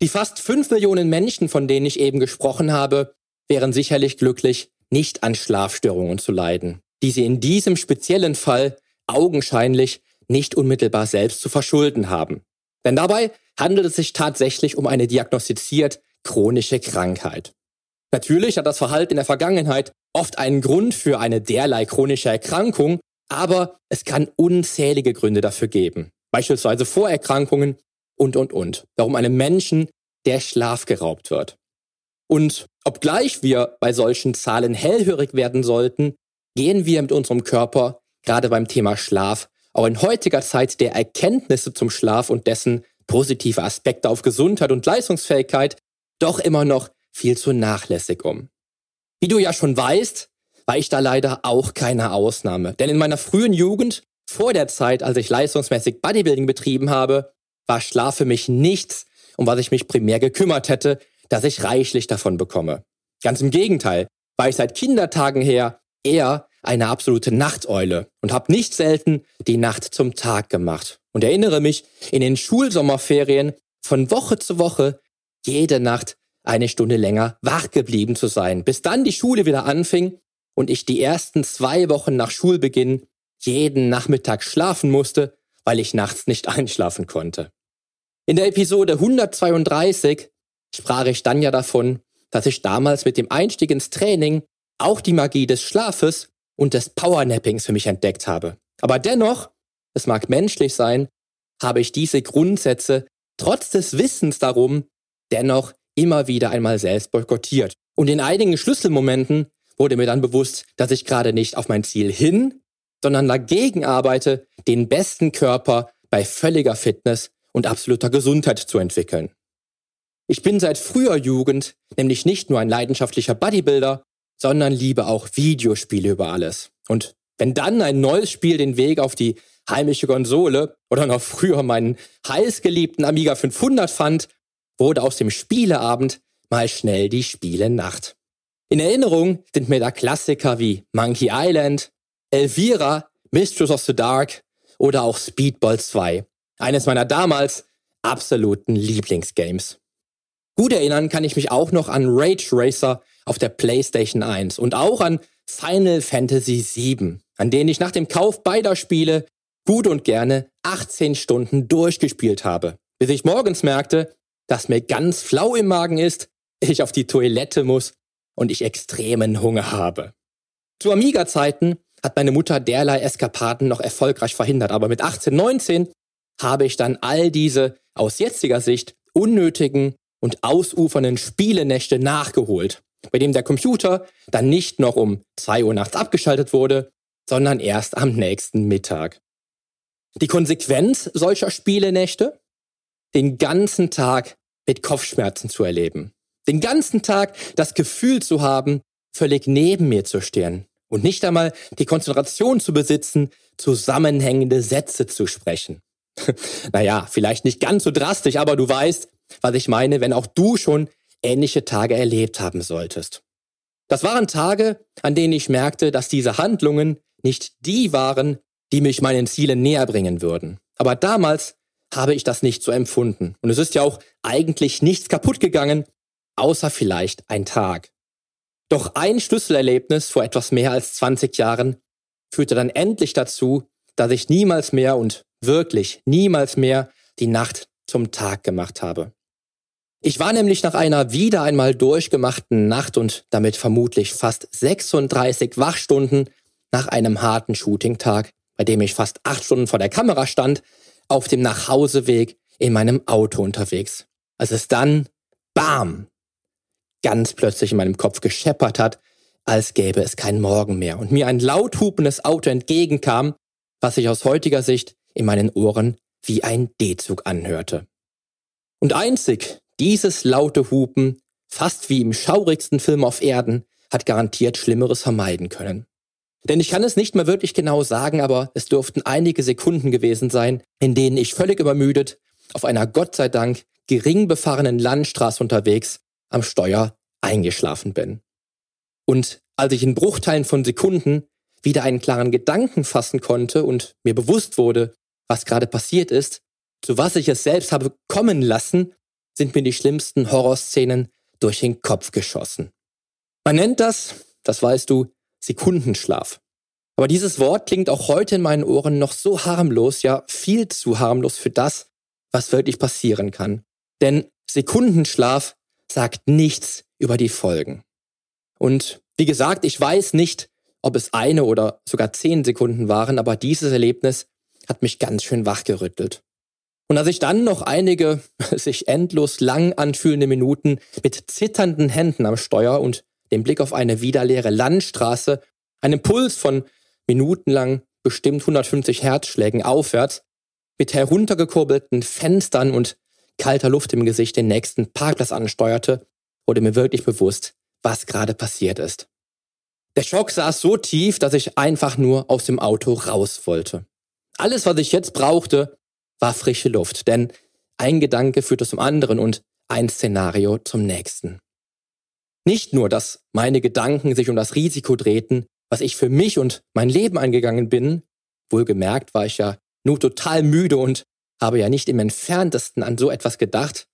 Die 0.00 0.08
fast 0.08 0.40
5 0.40 0.70
Millionen 0.70 1.08
Menschen, 1.08 1.48
von 1.48 1.68
denen 1.68 1.86
ich 1.86 2.00
eben 2.00 2.18
gesprochen 2.18 2.72
habe, 2.72 3.14
wären 3.48 3.72
sicherlich 3.72 4.16
glücklich, 4.16 4.72
nicht 4.90 5.22
an 5.22 5.34
Schlafstörungen 5.34 6.18
zu 6.18 6.32
leiden, 6.32 6.80
die 7.02 7.12
sie 7.12 7.24
in 7.24 7.40
diesem 7.40 7.76
speziellen 7.76 8.34
Fall 8.34 8.76
augenscheinlich 9.06 10.02
nicht 10.26 10.54
unmittelbar 10.54 11.06
selbst 11.06 11.40
zu 11.40 11.48
verschulden 11.48 12.10
haben. 12.10 12.42
Denn 12.84 12.96
dabei 12.96 13.30
handelt 13.58 13.86
es 13.86 13.96
sich 13.96 14.12
tatsächlich 14.12 14.76
um 14.76 14.86
eine 14.86 15.06
diagnostiziert 15.06 16.00
chronische 16.24 16.80
Krankheit. 16.80 17.54
Natürlich 18.12 18.58
hat 18.58 18.66
das 18.66 18.78
Verhalten 18.78 19.12
in 19.12 19.16
der 19.16 19.24
Vergangenheit 19.24 19.92
oft 20.12 20.38
einen 20.38 20.60
Grund 20.60 20.94
für 20.94 21.18
eine 21.18 21.40
derlei 21.40 21.86
chronische 21.86 22.28
Erkrankung, 22.28 23.00
aber 23.28 23.78
es 23.88 24.04
kann 24.04 24.30
unzählige 24.36 25.14
Gründe 25.14 25.40
dafür 25.40 25.68
geben. 25.68 26.10
Beispielsweise 26.30 26.84
Vorerkrankungen 26.84 27.78
und, 28.18 28.36
und, 28.36 28.52
und. 28.52 28.84
Warum 28.96 29.14
einem 29.14 29.36
Menschen 29.36 29.88
der 30.26 30.40
Schlaf 30.40 30.84
geraubt 30.84 31.30
wird. 31.30 31.56
Und 32.28 32.66
obgleich 32.84 33.42
wir 33.42 33.76
bei 33.80 33.92
solchen 33.92 34.34
Zahlen 34.34 34.74
hellhörig 34.74 35.34
werden 35.34 35.62
sollten, 35.62 36.14
gehen 36.54 36.86
wir 36.86 37.00
mit 37.02 37.12
unserem 37.12 37.44
Körper 37.44 38.00
gerade 38.24 38.48
beim 38.48 38.68
Thema 38.68 38.96
Schlaf 38.96 39.48
auch 39.72 39.86
in 39.86 40.02
heutiger 40.02 40.42
Zeit 40.42 40.80
der 40.80 40.94
Erkenntnisse 40.94 41.72
zum 41.72 41.90
Schlaf 41.90 42.30
und 42.30 42.46
dessen 42.46 42.84
positive 43.06 43.62
Aspekte 43.62 44.08
auf 44.08 44.22
Gesundheit 44.22 44.70
und 44.70 44.84
Leistungsfähigkeit 44.84 45.76
doch 46.18 46.38
immer 46.38 46.64
noch 46.64 46.90
viel 47.12 47.36
zu 47.36 47.52
nachlässig 47.52 48.24
um. 48.24 48.48
Wie 49.20 49.28
du 49.28 49.38
ja 49.38 49.52
schon 49.52 49.76
weißt, 49.76 50.30
war 50.66 50.76
ich 50.76 50.88
da 50.88 50.98
leider 50.98 51.40
auch 51.44 51.74
keine 51.74 52.12
Ausnahme. 52.12 52.74
Denn 52.74 52.90
in 52.90 52.98
meiner 52.98 53.16
frühen 53.16 53.52
Jugend, 53.52 54.02
vor 54.28 54.52
der 54.52 54.68
Zeit, 54.68 55.02
als 55.02 55.16
ich 55.16 55.28
leistungsmäßig 55.28 56.00
Bodybuilding 56.00 56.46
betrieben 56.46 56.90
habe, 56.90 57.32
war 57.66 57.80
Schlaf 57.80 58.16
für 58.16 58.24
mich 58.24 58.48
nichts, 58.48 59.06
um 59.36 59.46
was 59.46 59.58
ich 59.58 59.70
mich 59.70 59.88
primär 59.88 60.18
gekümmert 60.18 60.68
hätte, 60.68 60.98
dass 61.28 61.44
ich 61.44 61.64
reichlich 61.64 62.06
davon 62.06 62.36
bekomme. 62.36 62.82
Ganz 63.22 63.40
im 63.40 63.50
Gegenteil, 63.50 64.08
war 64.36 64.48
ich 64.48 64.56
seit 64.56 64.74
Kindertagen 64.74 65.42
her 65.42 65.80
eher 66.02 66.48
eine 66.62 66.88
absolute 66.88 67.32
Nachteule 67.32 68.08
und 68.20 68.32
habe 68.32 68.52
nicht 68.52 68.74
selten 68.74 69.24
die 69.46 69.56
Nacht 69.56 69.84
zum 69.84 70.14
Tag 70.14 70.48
gemacht 70.48 71.00
und 71.12 71.24
erinnere 71.24 71.60
mich 71.60 71.84
in 72.10 72.20
den 72.20 72.36
Schulsommerferien 72.36 73.52
von 73.80 74.10
Woche 74.10 74.38
zu 74.38 74.58
Woche 74.58 75.00
jede 75.44 75.80
Nacht 75.80 76.16
eine 76.44 76.68
Stunde 76.68 76.96
länger 76.96 77.38
wach 77.42 77.70
geblieben 77.70 78.16
zu 78.16 78.26
sein, 78.26 78.64
bis 78.64 78.82
dann 78.82 79.04
die 79.04 79.12
Schule 79.12 79.46
wieder 79.46 79.64
anfing 79.64 80.18
und 80.54 80.70
ich 80.70 80.84
die 80.84 81.00
ersten 81.00 81.44
zwei 81.44 81.88
Wochen 81.88 82.16
nach 82.16 82.30
Schulbeginn 82.30 83.06
jeden 83.40 83.88
Nachmittag 83.88 84.42
schlafen 84.42 84.90
musste, 84.90 85.36
weil 85.64 85.78
ich 85.78 85.94
nachts 85.94 86.26
nicht 86.26 86.48
einschlafen 86.56 87.06
konnte. 87.06 87.52
In 88.26 88.36
der 88.36 88.46
Episode 88.46 88.94
132 88.94 90.30
sprach 90.74 91.06
ich 91.06 91.22
dann 91.22 91.42
ja 91.42 91.50
davon, 91.50 92.00
dass 92.30 92.46
ich 92.46 92.62
damals 92.62 93.04
mit 93.04 93.16
dem 93.16 93.30
Einstieg 93.30 93.70
ins 93.70 93.90
Training 93.90 94.42
auch 94.78 95.00
die 95.00 95.12
Magie 95.12 95.46
des 95.46 95.62
Schlafes 95.62 96.28
und 96.56 96.74
des 96.74 96.90
Powernappings 96.90 97.66
für 97.66 97.72
mich 97.72 97.86
entdeckt 97.86 98.26
habe. 98.26 98.56
Aber 98.80 98.98
dennoch, 98.98 99.50
es 99.94 100.06
mag 100.06 100.28
menschlich 100.28 100.74
sein, 100.74 101.08
habe 101.62 101.80
ich 101.80 101.92
diese 101.92 102.22
Grundsätze 102.22 103.06
trotz 103.36 103.70
des 103.70 103.98
Wissens 103.98 104.38
darum 104.38 104.84
dennoch 105.30 105.72
immer 105.94 106.26
wieder 106.26 106.50
einmal 106.50 106.78
selbst 106.78 107.10
boykottiert. 107.10 107.74
Und 107.94 108.08
in 108.08 108.20
einigen 108.20 108.56
Schlüsselmomenten 108.56 109.46
wurde 109.76 109.96
mir 109.96 110.06
dann 110.06 110.20
bewusst, 110.20 110.64
dass 110.76 110.90
ich 110.90 111.04
gerade 111.04 111.32
nicht 111.32 111.56
auf 111.56 111.68
mein 111.68 111.84
Ziel 111.84 112.10
hin, 112.12 112.62
sondern 113.02 113.28
dagegen 113.28 113.84
arbeite, 113.84 114.46
den 114.68 114.88
besten 114.88 115.32
Körper 115.32 115.90
bei 116.10 116.24
völliger 116.24 116.76
Fitness 116.76 117.30
und 117.52 117.66
absoluter 117.66 118.10
Gesundheit 118.10 118.58
zu 118.58 118.78
entwickeln. 118.78 119.30
Ich 120.28 120.42
bin 120.42 120.60
seit 120.60 120.78
früher 120.78 121.16
Jugend 121.16 121.74
nämlich 121.96 122.24
nicht 122.24 122.48
nur 122.48 122.60
ein 122.60 122.68
leidenschaftlicher 122.68 123.34
Bodybuilder, 123.34 124.04
sondern 124.40 124.72
liebe 124.72 125.06
auch 125.06 125.28
Videospiele 125.34 126.10
über 126.10 126.32
alles. 126.32 126.70
Und 126.88 127.14
wenn 127.38 127.54
dann 127.54 127.82
ein 127.82 128.00
neues 128.00 128.30
Spiel 128.30 128.56
den 128.56 128.76
Weg 128.76 128.98
auf 128.98 129.14
die 129.14 129.36
heimische 129.68 130.06
Konsole 130.06 130.76
oder 130.90 131.06
noch 131.06 131.20
früher 131.20 131.62
meinen 131.62 131.96
heißgeliebten 132.26 133.04
Amiga 133.04 133.34
500 133.34 133.90
fand, 133.90 134.28
wurde 134.78 135.02
aus 135.02 135.16
dem 135.16 135.30
Spieleabend 135.30 136.20
mal 136.50 136.68
schnell 136.68 137.08
die 137.08 137.22
Spiele-Nacht. 137.22 138.16
In 138.68 138.80
Erinnerung 138.80 139.44
sind 139.54 139.68
mir 139.68 139.80
da 139.80 139.90
Klassiker 139.90 140.58
wie 140.58 140.84
Monkey 140.92 141.30
Island, 141.32 141.92
Elvira, 142.30 143.08
Mistress 143.30 143.70
of 143.70 143.82
the 143.82 143.94
Dark 143.94 144.42
oder 144.78 145.02
auch 145.02 145.18
Speedball 145.18 145.78
2, 145.78 146.24
Eines 146.58 146.86
meiner 146.86 147.04
damals 147.04 147.66
absoluten 148.02 148.76
Lieblingsgames. 148.76 149.78
Gut 150.54 150.72
erinnern 150.72 151.08
kann 151.08 151.24
ich 151.24 151.36
mich 151.36 151.50
auch 151.50 151.72
noch 151.72 151.88
an 151.88 152.04
Rage 152.06 152.50
Racer 152.52 153.02
auf 153.24 153.38
der 153.38 153.48
PlayStation 153.48 154.22
1 154.22 154.58
und 154.58 154.74
auch 154.74 155.00
an 155.00 155.20
Final 155.46 156.00
Fantasy 156.00 156.64
VII, 156.74 157.18
an 157.36 157.50
denen 157.50 157.68
ich 157.68 157.80
nach 157.80 157.90
dem 157.90 158.08
Kauf 158.08 158.42
beider 158.42 158.76
Spiele 158.76 159.26
gut 159.66 159.86
und 159.86 160.04
gerne 160.04 160.50
18 160.62 161.14
Stunden 161.14 161.68
durchgespielt 161.68 162.44
habe, 162.44 162.76
bis 162.98 163.10
ich 163.10 163.24
morgens 163.24 163.62
merkte, 163.62 164.14
dass 164.46 164.68
mir 164.68 164.80
ganz 164.80 165.22
flau 165.22 165.54
im 165.54 165.66
Magen 165.66 165.98
ist, 165.98 166.28
ich 166.60 166.82
auf 166.82 166.92
die 166.92 167.06
Toilette 167.06 167.64
muss 167.64 167.94
und 168.34 168.50
ich 168.50 168.62
extremen 168.62 169.42
Hunger 169.42 169.72
habe. 169.72 170.14
Zu 170.80 170.92
Amiga-Zeiten 170.92 171.76
hat 172.02 172.16
meine 172.16 172.32
Mutter 172.32 172.60
derlei 172.60 173.00
Eskapaden 173.00 173.68
noch 173.68 173.80
erfolgreich 173.80 174.34
verhindert, 174.34 174.72
aber 174.72 174.88
mit 174.88 175.02
18, 175.02 175.34
19 175.34 175.88
habe 176.40 176.66
ich 176.66 176.76
dann 176.76 176.98
all 177.00 177.30
diese 177.30 177.76
aus 177.94 178.18
jetziger 178.18 178.60
Sicht 178.60 178.96
unnötigen 179.12 179.94
und 180.20 180.42
ausufernden 180.42 181.18
Spielenächte 181.18 181.98
nachgeholt, 181.98 182.82
bei 183.10 183.18
dem 183.18 183.32
der 183.32 183.42
Computer 183.42 184.06
dann 184.28 184.48
nicht 184.48 184.80
noch 184.80 184.96
um 184.96 185.22
2 185.36 185.64
Uhr 185.64 185.74
nachts 185.74 185.96
abgeschaltet 185.96 186.52
wurde, 186.52 186.90
sondern 187.28 187.60
erst 187.60 187.96
am 187.96 188.12
nächsten 188.12 188.64
Mittag. 188.64 189.20
Die 190.20 190.26
Konsequenz 190.26 191.10
solcher 191.14 191.50
Spielenächte? 191.50 192.40
Den 193.14 193.38
ganzen 193.38 193.90
Tag 193.90 194.36
mit 194.66 194.82
Kopfschmerzen 194.82 195.50
zu 195.50 195.64
erleben. 195.64 196.12
Den 196.46 196.60
ganzen 196.60 197.02
Tag 197.02 197.34
das 197.56 197.74
Gefühl 197.74 198.22
zu 198.22 198.40
haben, 198.40 198.80
völlig 199.14 199.46
neben 199.46 199.88
mir 199.88 200.04
zu 200.04 200.20
stehen 200.20 200.66
und 200.88 201.04
nicht 201.04 201.24
einmal 201.24 201.52
die 201.78 201.86
Konzentration 201.86 202.60
zu 202.60 202.72
besitzen, 202.72 203.30
zusammenhängende 203.56 204.62
Sätze 204.62 205.06
zu 205.06 205.26
sprechen. 205.26 205.80
naja, 206.72 207.06
vielleicht 207.10 207.44
nicht 207.44 207.60
ganz 207.60 207.84
so 207.84 207.90
drastisch, 207.90 208.36
aber 208.36 208.56
du 208.56 208.68
weißt, 208.68 209.08
was 209.40 209.54
ich 209.54 209.68
meine, 209.68 210.00
wenn 210.00 210.12
auch 210.12 210.26
du 210.26 210.56
schon 210.56 210.88
ähnliche 211.22 211.64
Tage 211.64 211.96
erlebt 211.96 212.40
haben 212.40 212.62
solltest. 212.62 213.22
Das 213.88 214.02
waren 214.02 214.26
Tage, 214.26 214.84
an 215.02 215.14
denen 215.14 215.32
ich 215.32 215.48
merkte, 215.48 215.90
dass 215.90 216.08
diese 216.08 216.38
Handlungen 216.38 216.98
nicht 217.22 217.52
die 217.60 217.92
waren, 217.92 218.38
die 218.72 218.80
mich 218.80 219.02
meinen 219.02 219.26
Zielen 219.26 219.62
näher 219.62 219.86
bringen 219.86 220.22
würden. 220.22 220.58
Aber 220.76 220.96
damals 220.96 221.54
habe 221.92 222.14
ich 222.14 222.24
das 222.24 222.42
nicht 222.42 222.62
so 222.62 222.72
empfunden. 222.72 223.36
Und 223.42 223.50
es 223.50 223.58
ist 223.58 223.74
ja 223.74 223.82
auch 223.82 223.98
eigentlich 224.22 224.82
nichts 224.82 225.08
kaputt 225.08 225.40
gegangen, 225.40 225.84
außer 226.36 226.70
vielleicht 226.70 227.28
ein 227.28 227.44
Tag. 227.44 227.90
Doch 228.68 228.94
ein 228.94 229.20
Schlüsselerlebnis 229.20 230.08
vor 230.08 230.24
etwas 230.24 230.50
mehr 230.50 230.72
als 230.72 230.94
20 230.94 231.36
Jahren 231.36 231.76
führte 232.32 232.54
dann 232.54 232.70
endlich 232.70 233.12
dazu, 233.12 233.68
dass 233.96 234.10
ich 234.10 234.30
niemals 234.30 234.72
mehr 234.72 234.96
und 234.96 235.24
wirklich 235.42 236.00
niemals 236.06 236.56
mehr 236.56 236.90
die 237.18 237.26
Nacht 237.26 237.68
zum 237.86 238.10
Tag 238.10 238.42
gemacht 238.42 238.80
habe. 238.80 239.12
Ich 240.00 240.18
war 240.18 240.32
nämlich 240.32 240.62
nach 240.62 240.74
einer 240.74 241.12
wieder 241.12 241.42
einmal 241.42 241.74
durchgemachten 241.74 242.66
Nacht 242.66 242.96
und 242.96 243.26
damit 243.30 243.56
vermutlich 243.56 244.14
fast 244.14 244.48
36 244.52 245.58
Wachstunden 245.58 246.30
nach 246.72 246.88
einem 246.88 247.22
harten 247.22 247.54
Shooting-Tag, 247.54 248.30
bei 248.56 248.64
dem 248.64 248.80
ich 248.80 248.94
fast 248.94 249.20
acht 249.24 249.44
Stunden 249.44 249.66
vor 249.66 249.78
der 249.78 249.90
Kamera 249.90 250.26
stand, 250.26 250.62
auf 251.12 251.28
dem 251.28 251.40
Nachhauseweg 251.40 252.36
in 252.58 252.72
meinem 252.72 253.06
Auto 253.06 253.42
unterwegs. 253.42 254.06
Als 254.38 254.50
es 254.50 254.68
dann, 254.68 255.08
bam, 255.54 256.08
ganz 257.02 257.34
plötzlich 257.34 257.72
in 257.72 257.76
meinem 257.76 257.96
Kopf 257.96 258.20
gescheppert 258.20 258.78
hat, 258.78 259.00
als 259.44 259.74
gäbe 259.74 260.02
es 260.02 260.16
keinen 260.16 260.40
Morgen 260.40 260.78
mehr 260.78 260.98
und 260.98 261.12
mir 261.12 261.26
ein 261.26 261.40
laut 261.40 261.80
hupendes 261.80 262.24
Auto 262.24 262.48
entgegenkam, 262.50 263.34
was 263.80 263.96
sich 263.96 264.08
aus 264.08 264.24
heutiger 264.24 264.62
Sicht 264.62 264.94
in 265.14 265.24
meinen 265.26 265.50
Ohren 265.50 265.96
wie 266.24 266.44
ein 266.44 266.70
D-Zug 266.80 267.22
anhörte. 267.26 267.86
Und 268.80 268.92
einzig 268.92 269.58
dieses 269.80 270.24
laute 270.24 270.70
Hupen, 270.70 271.20
fast 271.48 271.90
wie 271.90 272.00
im 272.00 272.12
schaurigsten 272.12 272.80
Film 272.80 273.04
auf 273.04 273.22
Erden, 273.22 273.64
hat 273.92 274.06
garantiert 274.06 274.56
Schlimmeres 274.56 275.02
vermeiden 275.02 275.48
können. 275.48 275.86
Denn 276.48 276.60
ich 276.60 276.70
kann 276.70 276.82
es 276.82 276.96
nicht 276.96 277.14
mehr 277.14 277.26
wirklich 277.26 277.54
genau 277.54 277.82
sagen, 277.82 278.20
aber 278.20 278.50
es 278.54 278.66
durften 278.66 279.02
einige 279.02 279.42
Sekunden 279.42 279.90
gewesen 279.90 280.28
sein, 280.28 280.62
in 280.80 280.94
denen 280.94 281.16
ich 281.16 281.34
völlig 281.34 281.60
übermüdet 281.60 282.18
auf 282.52 282.64
einer 282.64 282.86
Gott 282.86 283.14
sei 283.14 283.28
Dank 283.28 283.64
gering 283.86 284.28
befahrenen 284.28 284.78
Landstraße 284.78 285.42
unterwegs 285.42 286.00
am 286.30 286.42
Steuer 286.42 286.96
eingeschlafen 287.20 287.92
bin. 287.92 288.20
Und 289.06 289.40
als 289.56 289.72
ich 289.72 289.82
in 289.82 289.94
Bruchteilen 289.94 290.44
von 290.44 290.64
Sekunden 290.64 291.28
wieder 291.62 291.84
einen 291.84 292.00
klaren 292.00 292.30
Gedanken 292.30 292.84
fassen 292.84 293.20
konnte 293.20 293.64
und 293.64 293.94
mir 294.02 294.14
bewusst 294.14 294.58
wurde, 294.58 294.94
was 295.28 295.44
gerade 295.44 295.66
passiert 295.66 296.10
ist, 296.10 296.42
zu 296.82 296.98
was 296.98 297.16
ich 297.16 297.28
es 297.28 297.44
selbst 297.44 297.70
habe 297.70 297.96
kommen 298.08 298.42
lassen, 298.42 298.94
sind 299.34 299.54
mir 299.54 299.62
die 299.62 299.72
schlimmsten 299.72 300.30
Horrorszenen 300.30 301.08
durch 301.38 301.60
den 301.60 301.80
Kopf 301.80 302.10
geschossen. 302.10 302.70
Man 303.44 303.56
nennt 303.56 303.80
das, 303.80 304.14
das 304.42 304.62
weißt 304.62 304.90
du, 304.90 305.12
Sekundenschlaf. 305.44 306.40
Aber 306.96 307.08
dieses 307.08 307.38
Wort 307.38 307.66
klingt 307.66 307.88
auch 307.88 308.08
heute 308.08 308.36
in 308.36 308.42
meinen 308.42 308.64
Ohren 308.64 308.98
noch 308.98 309.12
so 309.12 309.44
harmlos, 309.44 310.02
ja 310.02 310.24
viel 310.28 310.68
zu 310.68 310.98
harmlos 310.98 311.36
für 311.36 311.50
das, 311.50 311.90
was 312.32 312.52
wirklich 312.52 312.78
passieren 312.78 313.30
kann. 313.30 313.64
Denn 314.00 314.26
Sekundenschlaf 314.50 315.56
sagt 315.90 316.28
nichts 316.28 316.84
über 316.98 317.16
die 317.16 317.28
Folgen. 317.28 317.82
Und 318.58 319.02
wie 319.16 319.26
gesagt, 319.26 319.64
ich 319.64 319.80
weiß 319.80 320.14
nicht, 320.14 320.48
ob 320.82 320.96
es 320.96 321.12
eine 321.12 321.44
oder 321.44 321.80
sogar 321.88 322.12
zehn 322.12 322.44
Sekunden 322.44 322.88
waren, 322.88 323.18
aber 323.18 323.36
dieses 323.36 323.72
Erlebnis 323.72 324.26
hat 324.68 324.82
mich 324.82 324.98
ganz 324.98 325.24
schön 325.24 325.46
wachgerüttelt. 325.46 326.22
Und 326.88 326.98
als 326.98 327.08
ich 327.08 327.18
dann 327.18 327.44
noch 327.44 327.62
einige 327.62 328.20
sich 328.56 328.88
endlos 328.88 329.40
lang 329.40 329.72
anfühlende 329.72 330.26
Minuten 330.26 330.78
mit 331.02 331.30
zitternden 331.30 331.88
Händen 331.88 332.26
am 332.26 332.36
Steuer 332.36 332.80
und 332.80 333.04
dem 333.32 333.42
Blick 333.42 333.60
auf 333.60 333.72
eine 333.72 334.00
wieder 334.00 334.24
leere 334.24 334.50
Landstraße, 334.50 335.40
einem 335.80 336.00
Puls 336.00 336.36
von 336.36 336.64
minutenlang 337.08 337.82
bestimmt 338.02 338.42
150 338.42 339.02
Herzschlägen 339.02 339.62
aufwärts, 339.62 340.22
mit 340.78 340.94
heruntergekurbelten 340.94 342.02
Fenstern 342.02 342.72
und 342.72 342.96
kalter 343.38 343.68
Luft 343.68 343.92
im 343.92 344.04
Gesicht 344.04 344.36
den 344.36 344.48
nächsten 344.48 344.92
Parkplatz 344.92 345.32
ansteuerte, 345.32 346.06
wurde 346.46 346.60
mir 346.60 346.74
wirklich 346.74 347.04
bewusst, 347.04 347.54
was 347.82 348.06
gerade 348.06 348.34
passiert 348.34 348.78
ist. 348.78 349.08
Der 349.96 350.02
Schock 350.02 350.30
saß 350.30 350.60
so 350.60 350.76
tief, 350.76 351.18
dass 351.18 351.34
ich 351.34 351.58
einfach 351.58 351.98
nur 351.98 352.30
aus 352.30 352.46
dem 352.46 352.58
Auto 352.58 352.94
raus 352.94 353.46
wollte. 353.46 353.84
Alles, 354.38 354.64
was 354.64 354.78
ich 354.78 354.92
jetzt 354.92 355.12
brauchte, 355.12 355.78
war 356.18 356.32
frische 356.32 356.68
Luft, 356.68 357.06
denn 357.08 357.32
ein 357.76 358.00
Gedanke 358.00 358.42
führte 358.42 358.66
zum 358.66 358.78
anderen 358.78 359.18
und 359.18 359.42
ein 359.68 359.88
Szenario 359.88 360.58
zum 360.58 360.84
nächsten. 360.84 361.40
Nicht 362.44 362.72
nur, 362.72 362.88
dass 362.88 363.20
meine 363.32 363.60
Gedanken 363.60 364.14
sich 364.14 364.28
um 364.28 364.36
das 364.36 364.54
Risiko 364.54 364.96
drehten, 364.96 365.46
was 365.70 365.80
ich 365.80 365.96
für 365.96 366.08
mich 366.08 366.38
und 366.38 366.62
mein 366.74 366.88
Leben 366.88 367.18
eingegangen 367.18 367.68
bin, 367.68 368.02
wohlgemerkt 368.50 369.14
war 369.14 369.26
ich 369.26 369.38
ja 369.38 369.56
nur 369.84 369.98
total 369.98 370.42
müde 370.42 370.76
und 370.76 371.04
habe 371.40 371.58
ja 371.58 371.68
nicht 371.68 371.88
im 371.88 371.98
entferntesten 371.98 372.82
an 372.82 372.98
so 372.98 373.10
etwas 373.10 373.38
gedacht, 373.38 373.86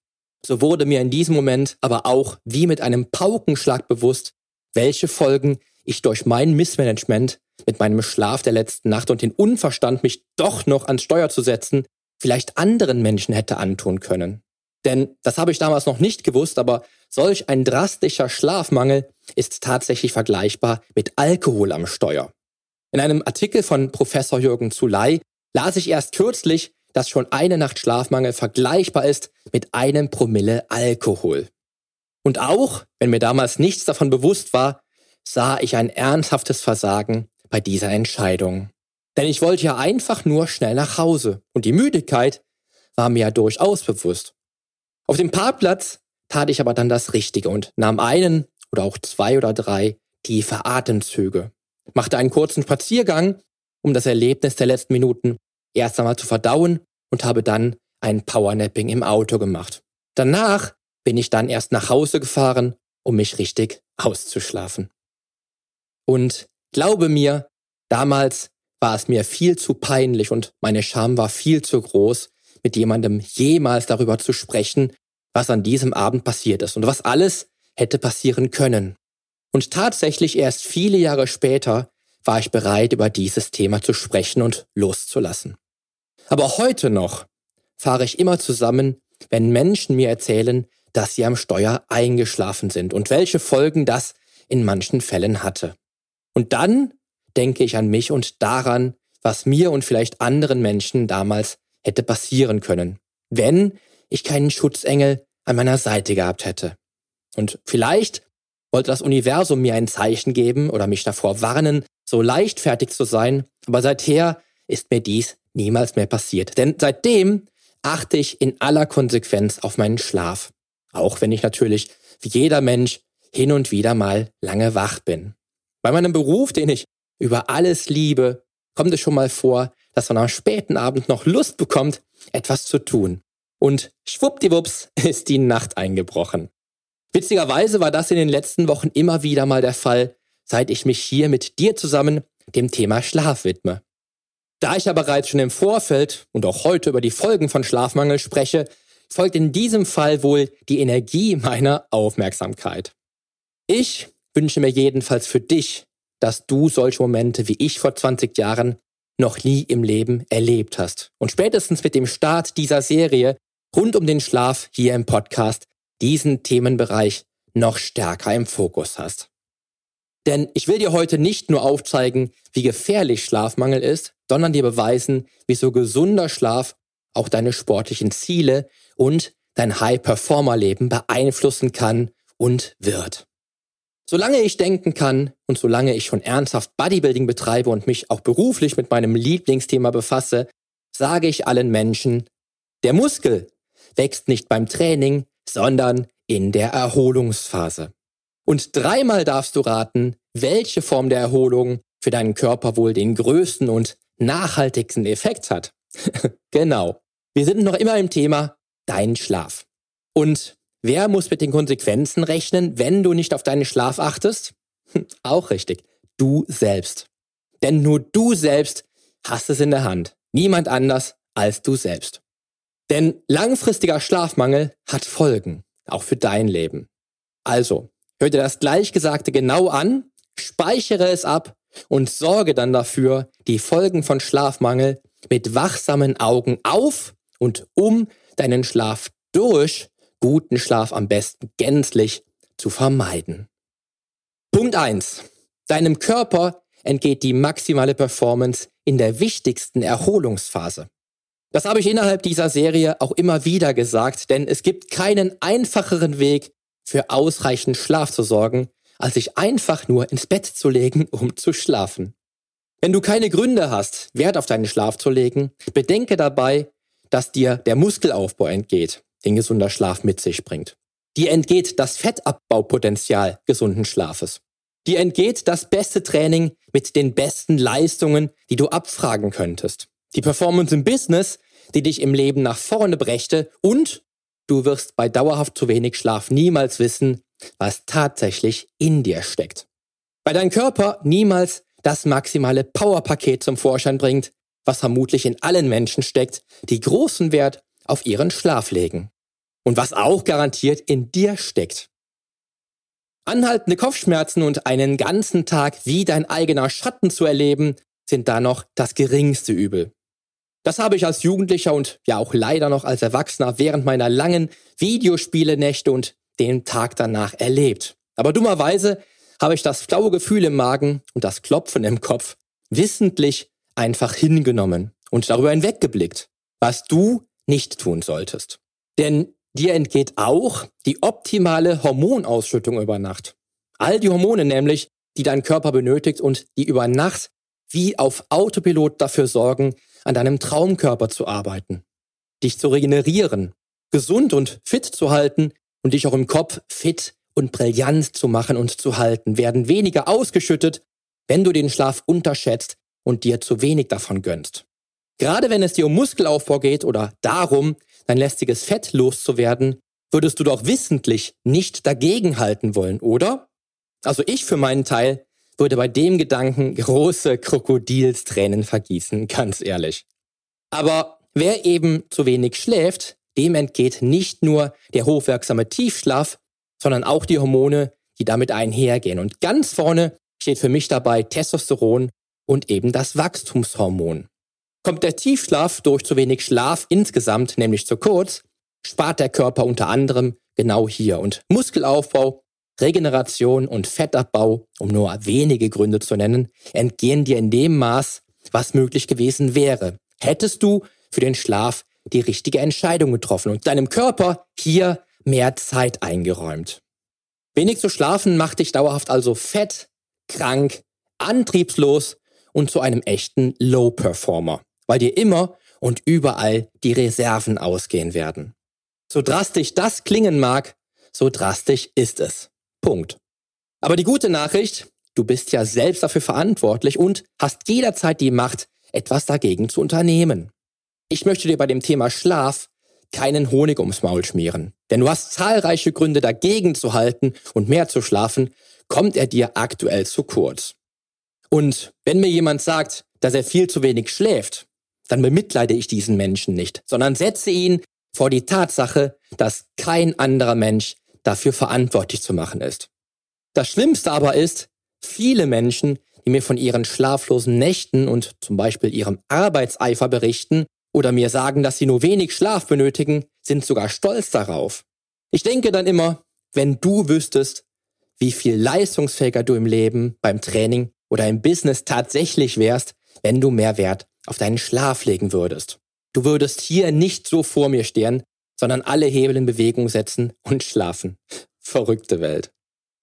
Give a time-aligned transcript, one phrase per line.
[0.44, 4.34] so wurde mir in diesem Moment aber auch wie mit einem Paukenschlag bewusst,
[4.74, 10.02] welche Folgen ich durch mein Missmanagement mit meinem Schlaf der letzten Nacht und den Unverstand,
[10.02, 11.86] mich doch noch ans Steuer zu setzen,
[12.20, 14.42] vielleicht anderen Menschen hätte antun können.
[14.84, 20.12] Denn das habe ich damals noch nicht gewusst, aber solch ein drastischer Schlafmangel ist tatsächlich
[20.12, 22.32] vergleichbar mit Alkohol am Steuer.
[22.92, 25.20] In einem Artikel von Professor Jürgen Zuley
[25.54, 31.48] las ich erst kürzlich, dass schon eine Nacht Schlafmangel vergleichbar ist mit einem Promille Alkohol.
[32.24, 34.82] Und auch, wenn mir damals nichts davon bewusst war,
[35.26, 38.70] sah ich ein ernsthaftes Versagen bei dieser Entscheidung.
[39.16, 42.42] Denn ich wollte ja einfach nur schnell nach Hause und die Müdigkeit
[42.96, 44.34] war mir ja durchaus bewusst.
[45.06, 49.36] Auf dem Parkplatz tat ich aber dann das Richtige und nahm einen oder auch zwei
[49.36, 51.52] oder drei tiefe Atemzüge,
[51.94, 53.40] machte einen kurzen Spaziergang,
[53.82, 55.36] um das Erlebnis der letzten Minuten
[55.74, 56.80] erst einmal zu verdauen
[57.10, 59.82] und habe dann ein Powernapping im Auto gemacht.
[60.14, 64.90] Danach bin ich dann erst nach Hause gefahren, um mich richtig auszuschlafen.
[66.06, 67.48] Und glaube mir,
[67.88, 72.30] damals war es mir viel zu peinlich und meine Scham war viel zu groß,
[72.62, 74.92] mit jemandem jemals darüber zu sprechen,
[75.32, 78.96] was an diesem Abend passiert ist und was alles hätte passieren können.
[79.52, 81.90] Und tatsächlich erst viele Jahre später
[82.24, 85.56] war ich bereit, über dieses Thema zu sprechen und loszulassen.
[86.28, 87.26] Aber heute noch
[87.76, 93.10] fahre ich immer zusammen, wenn Menschen mir erzählen, dass sie am Steuer eingeschlafen sind und
[93.10, 94.14] welche Folgen das
[94.48, 95.74] in manchen Fällen hatte.
[96.34, 96.92] Und dann
[97.36, 102.60] denke ich an mich und daran, was mir und vielleicht anderen Menschen damals hätte passieren
[102.60, 102.98] können,
[103.30, 106.76] wenn ich keinen Schutzengel an meiner Seite gehabt hätte.
[107.36, 108.22] Und vielleicht
[108.70, 113.44] wollte das Universum mir ein Zeichen geben oder mich davor warnen, so leichtfertig zu sein,
[113.66, 116.58] aber seither ist mir dies niemals mehr passiert.
[116.58, 117.46] Denn seitdem
[117.82, 120.52] achte ich in aller Konsequenz auf meinen Schlaf.
[120.92, 123.00] Auch wenn ich natürlich, wie jeder Mensch,
[123.32, 125.34] hin und wieder mal lange wach bin.
[125.82, 126.84] Bei meinem Beruf, den ich
[127.18, 131.56] über alles liebe, kommt es schon mal vor, dass man am späten Abend noch Lust
[131.56, 133.22] bekommt, etwas zu tun.
[133.58, 136.48] Und schwuppdiwupps ist die Nacht eingebrochen.
[137.12, 141.00] Witzigerweise war das in den letzten Wochen immer wieder mal der Fall, seit ich mich
[141.00, 142.22] hier mit dir zusammen
[142.54, 143.82] dem Thema Schlaf widme.
[144.60, 148.18] Da ich aber bereits schon im Vorfeld und auch heute über die Folgen von Schlafmangel
[148.18, 148.68] spreche,
[149.08, 152.92] folgt in diesem Fall wohl die Energie meiner Aufmerksamkeit.
[153.66, 155.84] Ich wünsche mir jedenfalls für dich,
[156.20, 158.76] dass du solche Momente wie ich vor 20 Jahren
[159.18, 161.12] noch nie im Leben erlebt hast.
[161.18, 163.36] Und spätestens mit dem Start dieser Serie
[163.74, 165.66] rund um den Schlaf hier im Podcast
[166.00, 169.30] diesen Themenbereich noch stärker im Fokus hast.
[170.26, 175.26] Denn ich will dir heute nicht nur aufzeigen, wie gefährlich Schlafmangel ist, sondern dir beweisen,
[175.46, 176.76] wieso gesunder Schlaf
[177.14, 183.26] auch deine sportlichen Ziele und dein High-Performer-Leben beeinflussen kann und wird.
[184.08, 188.76] Solange ich denken kann und solange ich schon ernsthaft Bodybuilding betreibe und mich auch beruflich
[188.76, 190.46] mit meinem Lieblingsthema befasse,
[190.96, 192.26] sage ich allen Menschen,
[192.84, 193.48] der Muskel
[193.98, 197.92] wächst nicht beim Training, sondern in der Erholungsphase.
[198.46, 203.68] Und dreimal darfst du raten, welche Form der Erholung für deinen Körper wohl den größten
[203.68, 205.72] und nachhaltigsten Effekt hat.
[206.50, 207.00] genau.
[207.34, 209.66] Wir sind noch immer im Thema dein Schlaf.
[210.14, 214.54] Und wer muss mit den Konsequenzen rechnen, wenn du nicht auf deinen Schlaf achtest?
[215.22, 215.84] Auch richtig.
[216.16, 217.06] Du selbst.
[217.62, 218.84] Denn nur du selbst
[219.26, 220.16] hast es in der Hand.
[220.32, 222.22] Niemand anders als du selbst.
[222.90, 226.88] Denn langfristiger Schlafmangel hat Folgen, auch für dein Leben.
[227.44, 231.54] Also, hör dir das Gleichgesagte genau an, speichere es ab
[231.88, 238.64] und sorge dann dafür, die Folgen von Schlafmangel mit wachsamen Augen auf und um deinen
[238.64, 242.24] Schlaf durch guten Schlaf am besten gänzlich
[242.56, 243.48] zu vermeiden.
[244.50, 245.24] Punkt eins:
[245.66, 250.88] Deinem Körper entgeht die maximale Performance in der wichtigsten Erholungsphase.
[251.50, 256.18] Das habe ich innerhalb dieser Serie auch immer wieder gesagt, denn es gibt keinen einfacheren
[256.18, 256.52] Weg,
[256.88, 261.52] für ausreichend Schlaf zu sorgen, als sich einfach nur ins Bett zu legen, um zu
[261.52, 262.14] schlafen.
[262.80, 266.70] Wenn du keine Gründe hast, Wert auf deinen Schlaf zu legen, bedenke dabei,
[267.10, 270.76] dass dir der Muskelaufbau entgeht, den gesunder Schlaf mit sich bringt.
[271.16, 274.40] Dir entgeht das Fettabbaupotenzial gesunden Schlafes.
[274.86, 279.88] Dir entgeht das beste Training mit den besten Leistungen, die du abfragen könntest.
[280.14, 281.38] Die Performance im Business,
[281.74, 284.04] die dich im Leben nach vorne brächte und
[284.46, 287.22] du wirst bei dauerhaft zu wenig Schlaf niemals wissen,
[287.58, 289.68] was tatsächlich in dir steckt.
[290.24, 294.32] Weil dein Körper niemals das maximale Powerpaket zum Vorschein bringt,
[294.64, 299.10] was vermutlich in allen Menschen steckt, die großen Wert auf ihren Schlaf legen.
[299.64, 301.90] Und was auch garantiert in dir steckt.
[303.26, 307.76] Anhaltende Kopfschmerzen und einen ganzen Tag wie dein eigener Schatten zu erleben,
[308.08, 309.92] sind da noch das geringste Übel.
[310.64, 314.50] Das habe ich als Jugendlicher und ja auch leider noch als Erwachsener während meiner langen
[314.76, 317.96] Videospielenächte und den Tag danach erlebt.
[318.16, 318.98] Aber dummerweise
[319.40, 322.36] habe ich das flaue Gefühl im Magen und das Klopfen im Kopf
[322.70, 326.28] wissentlich einfach hingenommen und darüber hinweggeblickt,
[326.60, 328.58] was du nicht tun solltest.
[328.98, 333.36] Denn dir entgeht auch die optimale Hormonausschüttung über Nacht.
[333.78, 337.30] All die Hormone nämlich, die dein Körper benötigt und die über Nacht
[337.70, 341.82] wie auf Autopilot dafür sorgen, an deinem Traumkörper zu arbeiten,
[342.42, 343.52] dich zu regenerieren,
[343.90, 348.56] gesund und fit zu halten und dich auch im Kopf fit und brillant zu machen
[348.56, 350.82] und zu halten, werden weniger ausgeschüttet,
[351.28, 354.66] wenn du den Schlaf unterschätzt und dir zu wenig davon gönnst.
[355.18, 359.80] Gerade wenn es dir um Muskelaufbau geht oder darum, dein lästiges Fett loszuwerden,
[360.10, 363.48] würdest du doch wissentlich nicht dagegenhalten wollen, oder?
[364.04, 365.26] Also ich für meinen Teil
[365.58, 370.06] würde bei dem Gedanken große Krokodilstränen vergießen, ganz ehrlich.
[370.70, 376.38] Aber wer eben zu wenig schläft, dem entgeht nicht nur der hochwirksame Tiefschlaf,
[376.80, 379.18] sondern auch die Hormone, die damit einhergehen.
[379.18, 382.10] Und ganz vorne steht für mich dabei Testosteron
[382.46, 384.28] und eben das Wachstumshormon.
[384.84, 388.42] Kommt der Tiefschlaf durch zu wenig Schlaf insgesamt nämlich zu kurz,
[388.86, 391.20] spart der Körper unter anderem genau hier.
[391.20, 392.42] Und Muskelaufbau,
[392.80, 398.74] Regeneration und Fettabbau, um nur wenige Gründe zu nennen, entgehen dir in dem Maß, was
[398.74, 399.98] möglich gewesen wäre.
[400.20, 406.02] Hättest du für den Schlaf die richtige Entscheidung getroffen und deinem Körper hier mehr Zeit
[406.02, 406.80] eingeräumt.
[407.54, 409.88] Wenig zu schlafen macht dich dauerhaft also fett,
[410.28, 410.82] krank,
[411.18, 412.16] antriebslos
[412.52, 418.54] und zu einem echten Low-Performer, weil dir immer und überall die Reserven ausgehen werden.
[419.10, 420.76] So drastisch das klingen mag,
[421.12, 422.50] so drastisch ist es.
[422.88, 423.18] Punkt.
[423.82, 428.66] Aber die gute Nachricht, du bist ja selbst dafür verantwortlich und hast jederzeit die Macht,
[428.92, 430.50] etwas dagegen zu unternehmen.
[431.10, 432.70] Ich möchte dir bei dem Thema Schlaf
[433.12, 434.72] keinen Honig ums Maul schmieren.
[434.90, 438.54] Denn du hast zahlreiche Gründe dagegen zu halten und mehr zu schlafen,
[438.88, 440.72] kommt er dir aktuell zu kurz.
[441.50, 444.66] Und wenn mir jemand sagt, dass er viel zu wenig schläft,
[445.08, 447.82] dann bemitleide ich diesen Menschen nicht, sondern setze ihn
[448.16, 452.88] vor die Tatsache, dass kein anderer Mensch dafür verantwortlich zu machen ist.
[453.54, 454.68] Das Schlimmste aber ist,
[455.02, 461.12] viele Menschen, die mir von ihren schlaflosen Nächten und zum Beispiel ihrem Arbeitseifer berichten oder
[461.12, 464.84] mir sagen, dass sie nur wenig Schlaf benötigen, sind sogar stolz darauf.
[465.30, 467.64] Ich denke dann immer, wenn du wüsstest,
[468.18, 473.50] wie viel leistungsfähiger du im Leben, beim Training oder im Business tatsächlich wärst, wenn du
[473.50, 475.78] mehr Wert auf deinen Schlaf legen würdest.
[476.12, 478.22] Du würdest hier nicht so vor mir stehen,
[478.58, 481.16] sondern alle Hebel in Bewegung setzen und schlafen.
[481.58, 482.50] Verrückte Welt.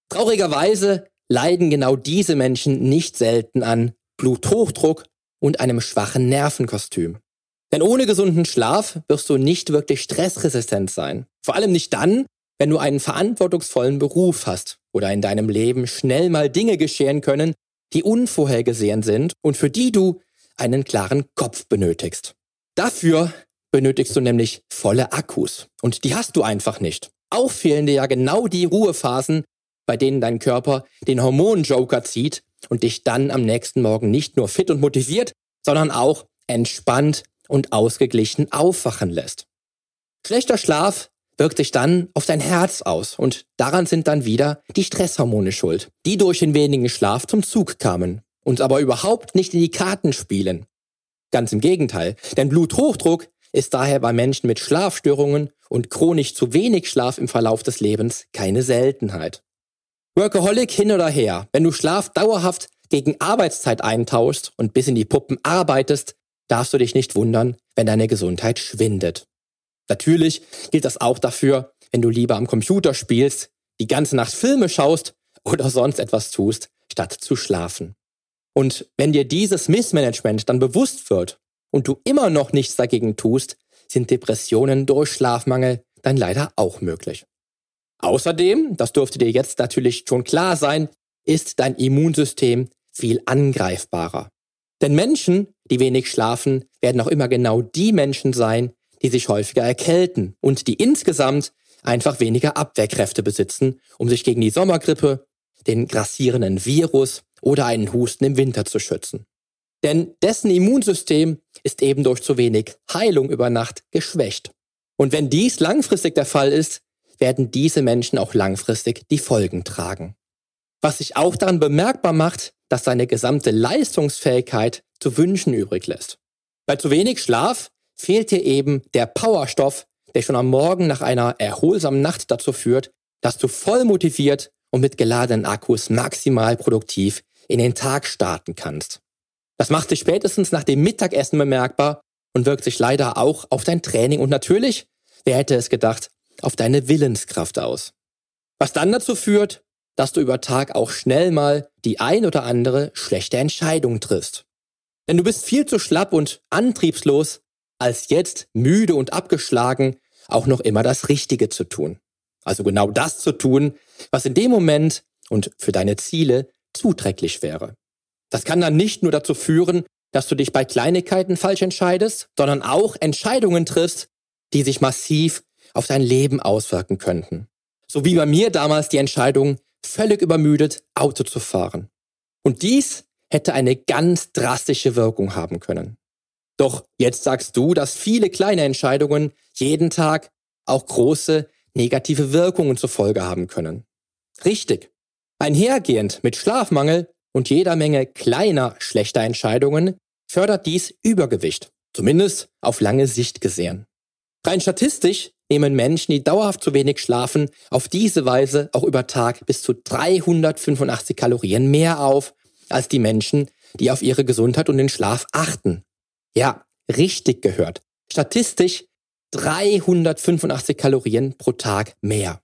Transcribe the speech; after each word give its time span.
Traurigerweise 0.08 1.06
leiden 1.28 1.70
genau 1.70 1.96
diese 1.96 2.36
Menschen 2.36 2.88
nicht 2.88 3.16
selten 3.16 3.62
an 3.62 3.92
Bluthochdruck 4.16 5.04
und 5.40 5.60
einem 5.60 5.80
schwachen 5.80 6.28
Nervenkostüm. 6.28 7.18
Denn 7.72 7.82
ohne 7.82 8.06
gesunden 8.06 8.44
Schlaf 8.44 9.00
wirst 9.08 9.28
du 9.28 9.36
nicht 9.36 9.72
wirklich 9.72 10.02
stressresistent 10.02 10.90
sein. 10.90 11.26
Vor 11.44 11.56
allem 11.56 11.72
nicht 11.72 11.92
dann, 11.92 12.26
wenn 12.58 12.70
du 12.70 12.78
einen 12.78 13.00
verantwortungsvollen 13.00 13.98
Beruf 13.98 14.46
hast 14.46 14.78
oder 14.92 15.12
in 15.12 15.20
deinem 15.20 15.48
Leben 15.48 15.86
schnell 15.86 16.30
mal 16.30 16.48
Dinge 16.48 16.76
geschehen 16.76 17.20
können, 17.20 17.54
die 17.92 18.02
unvorhergesehen 18.02 19.02
sind 19.02 19.34
und 19.42 19.56
für 19.56 19.70
die 19.70 19.92
du 19.92 20.20
einen 20.56 20.84
klaren 20.84 21.26
Kopf 21.34 21.66
benötigst. 21.66 22.34
Dafür 22.76 23.32
benötigst 23.76 24.16
du 24.16 24.22
nämlich 24.22 24.62
volle 24.72 25.12
Akkus 25.12 25.68
und 25.82 26.04
die 26.04 26.14
hast 26.14 26.34
du 26.34 26.42
einfach 26.42 26.80
nicht. 26.80 27.10
Auch 27.28 27.50
fehlen 27.50 27.84
dir 27.84 27.92
ja 27.92 28.06
genau 28.06 28.46
die 28.46 28.64
Ruhephasen, 28.64 29.44
bei 29.84 29.98
denen 29.98 30.22
dein 30.22 30.38
Körper 30.38 30.86
den 31.06 31.22
Hormonjoker 31.22 32.02
zieht 32.02 32.42
und 32.70 32.84
dich 32.84 33.02
dann 33.02 33.30
am 33.30 33.42
nächsten 33.42 33.82
Morgen 33.82 34.10
nicht 34.10 34.38
nur 34.38 34.48
fit 34.48 34.70
und 34.70 34.80
motiviert, 34.80 35.32
sondern 35.62 35.90
auch 35.90 36.24
entspannt 36.46 37.24
und 37.48 37.74
ausgeglichen 37.74 38.50
aufwachen 38.50 39.10
lässt. 39.10 39.44
Schlechter 40.26 40.56
Schlaf 40.56 41.10
wirkt 41.36 41.58
sich 41.58 41.70
dann 41.70 42.08
auf 42.14 42.24
dein 42.24 42.40
Herz 42.40 42.80
aus 42.80 43.18
und 43.18 43.44
daran 43.58 43.84
sind 43.84 44.08
dann 44.08 44.24
wieder 44.24 44.62
die 44.74 44.84
Stresshormone 44.84 45.52
schuld, 45.52 45.90
die 46.06 46.16
durch 46.16 46.38
den 46.38 46.54
wenigen 46.54 46.88
Schlaf 46.88 47.26
zum 47.26 47.42
Zug 47.42 47.78
kamen, 47.78 48.22
uns 48.42 48.62
aber 48.62 48.80
überhaupt 48.80 49.34
nicht 49.34 49.52
in 49.52 49.60
die 49.60 49.70
Karten 49.70 50.14
spielen. 50.14 50.64
Ganz 51.30 51.52
im 51.52 51.60
Gegenteil, 51.60 52.16
denn 52.38 52.48
Bluthochdruck 52.48 53.28
ist 53.56 53.72
daher 53.72 54.00
bei 54.00 54.12
Menschen 54.12 54.46
mit 54.46 54.60
Schlafstörungen 54.60 55.50
und 55.70 55.88
chronisch 55.88 56.34
zu 56.34 56.52
wenig 56.52 56.90
Schlaf 56.90 57.16
im 57.16 57.26
Verlauf 57.26 57.62
des 57.62 57.80
Lebens 57.80 58.26
keine 58.32 58.62
Seltenheit. 58.62 59.42
Workaholic 60.14 60.70
hin 60.70 60.92
oder 60.92 61.08
her, 61.08 61.48
wenn 61.52 61.64
du 61.64 61.72
Schlaf 61.72 62.10
dauerhaft 62.10 62.68
gegen 62.90 63.18
Arbeitszeit 63.18 63.82
eintauschst 63.82 64.52
und 64.56 64.74
bis 64.74 64.88
in 64.88 64.94
die 64.94 65.06
Puppen 65.06 65.38
arbeitest, 65.42 66.16
darfst 66.48 66.74
du 66.74 66.78
dich 66.78 66.94
nicht 66.94 67.16
wundern, 67.16 67.56
wenn 67.74 67.86
deine 67.86 68.08
Gesundheit 68.08 68.58
schwindet. 68.58 69.26
Natürlich 69.88 70.42
gilt 70.70 70.84
das 70.84 71.00
auch 71.00 71.18
dafür, 71.18 71.72
wenn 71.92 72.02
du 72.02 72.10
lieber 72.10 72.36
am 72.36 72.46
Computer 72.46 72.92
spielst, 72.92 73.50
die 73.80 73.86
ganze 73.86 74.16
Nacht 74.16 74.34
Filme 74.34 74.68
schaust 74.68 75.14
oder 75.44 75.70
sonst 75.70 75.98
etwas 75.98 76.30
tust, 76.30 76.68
statt 76.92 77.12
zu 77.12 77.36
schlafen. 77.36 77.94
Und 78.54 78.86
wenn 78.96 79.12
dir 79.12 79.26
dieses 79.26 79.68
Missmanagement 79.68 80.48
dann 80.48 80.58
bewusst 80.58 81.10
wird 81.10 81.40
und 81.70 81.88
du 81.88 82.00
immer 82.04 82.30
noch 82.30 82.52
nichts 82.52 82.76
dagegen 82.76 83.16
tust, 83.16 83.56
sind 83.88 84.10
Depressionen 84.10 84.86
durch 84.86 85.12
Schlafmangel 85.12 85.84
dann 86.02 86.16
leider 86.16 86.52
auch 86.56 86.80
möglich. 86.80 87.24
Außerdem, 87.98 88.76
das 88.76 88.92
dürfte 88.92 89.18
dir 89.18 89.30
jetzt 89.30 89.58
natürlich 89.58 90.04
schon 90.08 90.24
klar 90.24 90.56
sein, 90.56 90.88
ist 91.24 91.58
dein 91.58 91.74
Immunsystem 91.76 92.68
viel 92.92 93.20
angreifbarer. 93.26 94.30
Denn 94.80 94.94
Menschen, 94.94 95.48
die 95.70 95.80
wenig 95.80 96.10
schlafen, 96.10 96.64
werden 96.80 97.00
auch 97.00 97.06
immer 97.06 97.28
genau 97.28 97.62
die 97.62 97.92
Menschen 97.92 98.32
sein, 98.32 98.72
die 99.02 99.08
sich 99.08 99.28
häufiger 99.28 99.62
erkälten 99.62 100.36
und 100.40 100.66
die 100.66 100.74
insgesamt 100.74 101.52
einfach 101.82 102.20
weniger 102.20 102.56
Abwehrkräfte 102.56 103.22
besitzen, 103.22 103.80
um 103.98 104.08
sich 104.08 104.24
gegen 104.24 104.40
die 104.40 104.50
Sommergrippe, 104.50 105.26
den 105.66 105.88
grassierenden 105.88 106.64
Virus 106.64 107.22
oder 107.40 107.66
einen 107.66 107.92
Husten 107.92 108.24
im 108.24 108.36
Winter 108.36 108.64
zu 108.64 108.78
schützen. 108.78 109.26
Denn 109.82 110.14
dessen 110.22 110.50
Immunsystem 110.50 111.40
ist 111.62 111.82
eben 111.82 112.02
durch 112.02 112.22
zu 112.22 112.36
wenig 112.36 112.74
Heilung 112.92 113.30
über 113.30 113.50
Nacht 113.50 113.84
geschwächt. 113.90 114.50
Und 114.96 115.12
wenn 115.12 115.30
dies 115.30 115.60
langfristig 115.60 116.14
der 116.14 116.26
Fall 116.26 116.52
ist, 116.52 116.80
werden 117.18 117.50
diese 117.50 117.82
Menschen 117.82 118.18
auch 118.18 118.34
langfristig 118.34 119.06
die 119.08 119.18
Folgen 119.18 119.64
tragen. 119.64 120.16
Was 120.80 120.98
sich 120.98 121.16
auch 121.16 121.36
daran 121.36 121.60
bemerkbar 121.60 122.12
macht, 122.12 122.54
dass 122.68 122.84
seine 122.84 123.06
gesamte 123.06 123.50
Leistungsfähigkeit 123.50 124.82
zu 125.00 125.16
wünschen 125.16 125.54
übrig 125.54 125.86
lässt. 125.86 126.18
Bei 126.66 126.76
zu 126.76 126.90
wenig 126.90 127.22
Schlaf 127.22 127.70
fehlt 127.94 128.30
dir 128.30 128.42
eben 128.42 128.82
der 128.94 129.06
Powerstoff, 129.06 129.86
der 130.14 130.22
schon 130.22 130.36
am 130.36 130.48
Morgen 130.48 130.86
nach 130.86 131.00
einer 131.00 131.36
erholsamen 131.38 132.00
Nacht 132.00 132.30
dazu 132.30 132.52
führt, 132.52 132.90
dass 133.20 133.38
du 133.38 133.48
voll 133.48 133.84
motiviert 133.84 134.50
und 134.70 134.80
mit 134.80 134.98
geladenen 134.98 135.46
Akkus 135.46 135.90
maximal 135.90 136.56
produktiv 136.56 137.22
in 137.48 137.58
den 137.58 137.74
Tag 137.74 138.06
starten 138.06 138.54
kannst. 138.54 139.00
Das 139.58 139.70
macht 139.70 139.88
sich 139.88 140.00
spätestens 140.00 140.52
nach 140.52 140.64
dem 140.64 140.82
Mittagessen 140.82 141.38
bemerkbar 141.38 142.00
und 142.34 142.46
wirkt 142.46 142.64
sich 142.64 142.78
leider 142.78 143.16
auch 143.16 143.46
auf 143.50 143.64
dein 143.64 143.82
Training 143.82 144.20
und 144.20 144.28
natürlich, 144.28 144.86
wer 145.24 145.36
hätte 145.36 145.54
es 145.54 145.70
gedacht, 145.70 146.10
auf 146.42 146.56
deine 146.56 146.88
Willenskraft 146.88 147.58
aus. 147.58 147.92
Was 148.58 148.72
dann 148.72 148.92
dazu 148.92 149.14
führt, 149.14 149.64
dass 149.96 150.12
du 150.12 150.20
über 150.20 150.40
Tag 150.40 150.74
auch 150.74 150.90
schnell 150.90 151.30
mal 151.30 151.68
die 151.84 152.00
ein 152.00 152.26
oder 152.26 152.44
andere 152.44 152.90
schlechte 152.92 153.38
Entscheidung 153.38 154.00
triffst. 154.00 154.44
Denn 155.08 155.16
du 155.16 155.24
bist 155.24 155.44
viel 155.44 155.64
zu 155.66 155.78
schlapp 155.78 156.12
und 156.12 156.42
antriebslos, 156.50 157.40
als 157.78 158.08
jetzt 158.08 158.48
müde 158.52 158.94
und 158.94 159.12
abgeschlagen 159.12 159.96
auch 160.28 160.46
noch 160.46 160.60
immer 160.60 160.82
das 160.82 161.08
Richtige 161.08 161.48
zu 161.48 161.64
tun. 161.64 161.98
Also 162.44 162.62
genau 162.62 162.90
das 162.90 163.18
zu 163.18 163.32
tun, 163.32 163.74
was 164.10 164.24
in 164.24 164.34
dem 164.34 164.50
Moment 164.50 165.04
und 165.30 165.50
für 165.58 165.72
deine 165.72 165.96
Ziele 165.96 166.48
zuträglich 166.72 167.42
wäre. 167.42 167.74
Das 168.30 168.44
kann 168.44 168.60
dann 168.60 168.76
nicht 168.76 169.02
nur 169.02 169.12
dazu 169.12 169.34
führen, 169.34 169.84
dass 170.12 170.28
du 170.28 170.34
dich 170.34 170.52
bei 170.52 170.64
Kleinigkeiten 170.64 171.36
falsch 171.36 171.62
entscheidest, 171.62 172.28
sondern 172.36 172.62
auch 172.62 172.96
Entscheidungen 172.98 173.66
triffst, 173.66 174.08
die 174.52 174.62
sich 174.62 174.80
massiv 174.80 175.42
auf 175.74 175.86
dein 175.86 176.02
Leben 176.02 176.40
auswirken 176.40 176.98
könnten. 176.98 177.48
So 177.88 178.04
wie 178.04 178.14
bei 178.14 178.26
mir 178.26 178.50
damals 178.50 178.88
die 178.88 178.96
Entscheidung, 178.96 179.58
völlig 179.84 180.22
übermüdet 180.22 180.82
Auto 180.94 181.24
zu 181.24 181.38
fahren. 181.38 181.88
Und 182.42 182.62
dies 182.62 183.04
hätte 183.30 183.54
eine 183.54 183.76
ganz 183.76 184.32
drastische 184.32 184.96
Wirkung 184.96 185.34
haben 185.34 185.60
können. 185.60 185.96
Doch 186.56 186.84
jetzt 186.98 187.24
sagst 187.24 187.56
du, 187.56 187.74
dass 187.74 187.94
viele 187.94 188.30
kleine 188.30 188.62
Entscheidungen 188.62 189.32
jeden 189.52 189.90
Tag 189.90 190.30
auch 190.64 190.86
große 190.86 191.48
negative 191.74 192.32
Wirkungen 192.32 192.76
zur 192.76 192.88
Folge 192.88 193.22
haben 193.22 193.46
können. 193.46 193.84
Richtig. 194.44 194.90
Einhergehend 195.38 196.20
mit 196.22 196.36
Schlafmangel 196.36 197.12
und 197.36 197.50
jeder 197.50 197.76
Menge 197.76 198.06
kleiner 198.06 198.76
schlechter 198.78 199.20
Entscheidungen 199.20 199.98
fördert 200.26 200.64
dies 200.64 200.94
Übergewicht, 201.02 201.70
zumindest 201.92 202.48
auf 202.62 202.80
lange 202.80 203.06
Sicht 203.06 203.42
gesehen. 203.42 203.84
Rein 204.46 204.62
statistisch 204.62 205.32
nehmen 205.50 205.74
Menschen, 205.74 206.12
die 206.12 206.24
dauerhaft 206.24 206.64
zu 206.64 206.72
wenig 206.72 206.98
schlafen, 206.98 207.50
auf 207.68 207.88
diese 207.88 208.24
Weise 208.24 208.70
auch 208.72 208.84
über 208.84 209.06
Tag 209.06 209.44
bis 209.44 209.60
zu 209.60 209.74
385 209.74 211.14
Kalorien 211.14 211.70
mehr 211.70 212.00
auf 212.00 212.32
als 212.70 212.88
die 212.88 212.98
Menschen, 212.98 213.50
die 213.74 213.90
auf 213.90 214.00
ihre 214.00 214.24
Gesundheit 214.24 214.70
und 214.70 214.78
den 214.78 214.88
Schlaf 214.88 215.26
achten. 215.32 215.84
Ja, 216.34 216.64
richtig 216.96 217.42
gehört. 217.42 217.82
Statistisch 218.10 218.86
385 219.32 220.78
Kalorien 220.78 221.36
pro 221.36 221.52
Tag 221.52 221.96
mehr. 222.00 222.40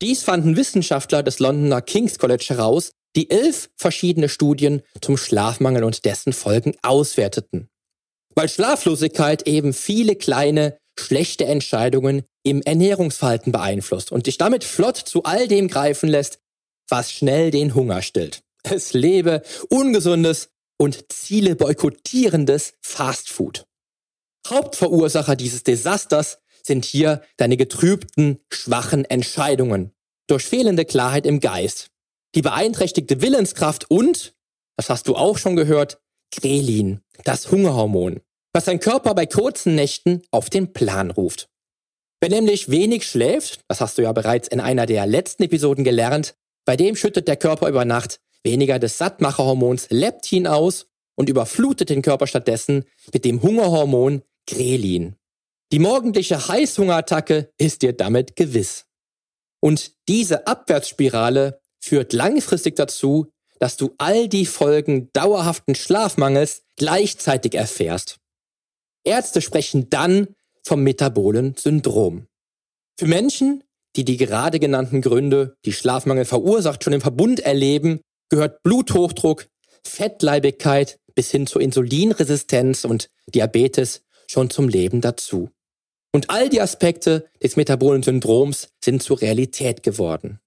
Dies 0.00 0.22
fanden 0.22 0.56
Wissenschaftler 0.56 1.24
des 1.24 1.40
Londoner 1.40 1.82
King's 1.82 2.16
College 2.18 2.46
heraus, 2.50 2.92
die 3.16 3.30
elf 3.30 3.70
verschiedene 3.76 4.28
Studien 4.28 4.82
zum 5.00 5.16
Schlafmangel 5.16 5.84
und 5.84 6.04
dessen 6.04 6.32
Folgen 6.32 6.76
auswerteten. 6.82 7.68
Weil 8.34 8.48
Schlaflosigkeit 8.48 9.46
eben 9.46 9.72
viele 9.72 10.14
kleine, 10.14 10.78
schlechte 10.98 11.46
Entscheidungen 11.46 12.22
im 12.42 12.62
Ernährungsverhalten 12.62 13.52
beeinflusst 13.52 14.12
und 14.12 14.26
dich 14.26 14.38
damit 14.38 14.64
flott 14.64 14.96
zu 14.96 15.24
all 15.24 15.48
dem 15.48 15.68
greifen 15.68 16.08
lässt, 16.08 16.38
was 16.88 17.12
schnell 17.12 17.50
den 17.50 17.74
Hunger 17.74 18.02
stillt. 18.02 18.42
Es 18.62 18.92
lebe 18.92 19.42
ungesundes 19.68 20.50
und 20.78 21.12
Ziele 21.12 21.56
boykottierendes 21.56 22.74
Fastfood. 22.80 23.64
Hauptverursacher 24.48 25.36
dieses 25.36 25.62
Desasters 25.62 26.38
sind 26.62 26.84
hier 26.84 27.22
deine 27.36 27.56
getrübten, 27.56 28.40
schwachen 28.52 29.04
Entscheidungen 29.04 29.92
durch 30.26 30.44
fehlende 30.44 30.84
Klarheit 30.84 31.26
im 31.26 31.40
Geist, 31.40 31.90
die 32.34 32.42
beeinträchtigte 32.42 33.22
Willenskraft 33.22 33.90
und, 33.90 34.34
das 34.76 34.90
hast 34.90 35.08
du 35.08 35.16
auch 35.16 35.38
schon 35.38 35.56
gehört, 35.56 36.00
Grelin, 36.32 37.00
das 37.24 37.50
Hungerhormon, 37.50 38.20
was 38.52 38.64
dein 38.64 38.80
Körper 38.80 39.14
bei 39.14 39.26
kurzen 39.26 39.74
Nächten 39.74 40.22
auf 40.30 40.50
den 40.50 40.72
Plan 40.72 41.10
ruft. 41.10 41.48
Wer 42.20 42.30
nämlich 42.30 42.70
wenig 42.70 43.06
schläft, 43.06 43.60
das 43.68 43.80
hast 43.80 43.98
du 43.98 44.02
ja 44.02 44.12
bereits 44.12 44.48
in 44.48 44.60
einer 44.60 44.86
der 44.86 45.06
letzten 45.06 45.44
Episoden 45.44 45.84
gelernt, 45.84 46.34
bei 46.66 46.76
dem 46.76 46.94
schüttet 46.94 47.26
der 47.26 47.36
Körper 47.36 47.68
über 47.68 47.84
Nacht 47.84 48.20
weniger 48.44 48.78
des 48.78 48.98
Sattmacherhormons 48.98 49.88
Leptin 49.90 50.46
aus 50.46 50.86
und 51.16 51.28
überflutet 51.28 51.90
den 51.90 52.02
Körper 52.02 52.26
stattdessen 52.26 52.84
mit 53.12 53.24
dem 53.24 53.42
Hungerhormon 53.42 54.22
Grelin. 54.46 55.16
Die 55.72 55.78
morgendliche 55.78 56.48
Heißhungerattacke 56.48 57.52
ist 57.58 57.82
dir 57.82 57.92
damit 57.92 58.36
gewiss. 58.36 58.86
Und 59.60 59.92
diese 60.08 60.46
Abwärtsspirale 60.46 61.60
führt 61.80 62.12
langfristig 62.12 62.76
dazu, 62.76 63.30
dass 63.58 63.76
du 63.76 63.94
all 63.98 64.28
die 64.28 64.46
Folgen 64.46 65.10
dauerhaften 65.12 65.74
Schlafmangels 65.74 66.62
gleichzeitig 66.76 67.54
erfährst. 67.54 68.18
Ärzte 69.04 69.40
sprechen 69.40 69.90
dann 69.90 70.28
vom 70.62 70.82
metabolen 70.82 71.54
Syndrom. 71.56 72.26
Für 72.98 73.06
Menschen, 73.06 73.64
die 73.96 74.04
die 74.04 74.16
gerade 74.16 74.60
genannten 74.60 75.02
Gründe, 75.02 75.56
die 75.64 75.72
Schlafmangel 75.72 76.24
verursacht, 76.24 76.84
schon 76.84 76.92
im 76.92 77.00
Verbund 77.00 77.40
erleben, 77.40 78.00
gehört 78.28 78.62
Bluthochdruck, 78.62 79.48
Fettleibigkeit 79.84 80.98
bis 81.14 81.30
hin 81.30 81.46
zur 81.46 81.60
Insulinresistenz 81.60 82.84
und 82.84 83.10
Diabetes 83.26 84.02
schon 84.26 84.50
zum 84.50 84.68
Leben 84.68 85.00
dazu. 85.00 85.50
Und 86.12 86.30
all 86.30 86.48
die 86.48 86.60
Aspekte 86.60 87.28
des 87.42 87.56
metabolen 87.56 88.02
Syndroms 88.02 88.68
sind 88.82 89.02
zur 89.02 89.20
Realität 89.20 89.82
geworden. 89.82 90.40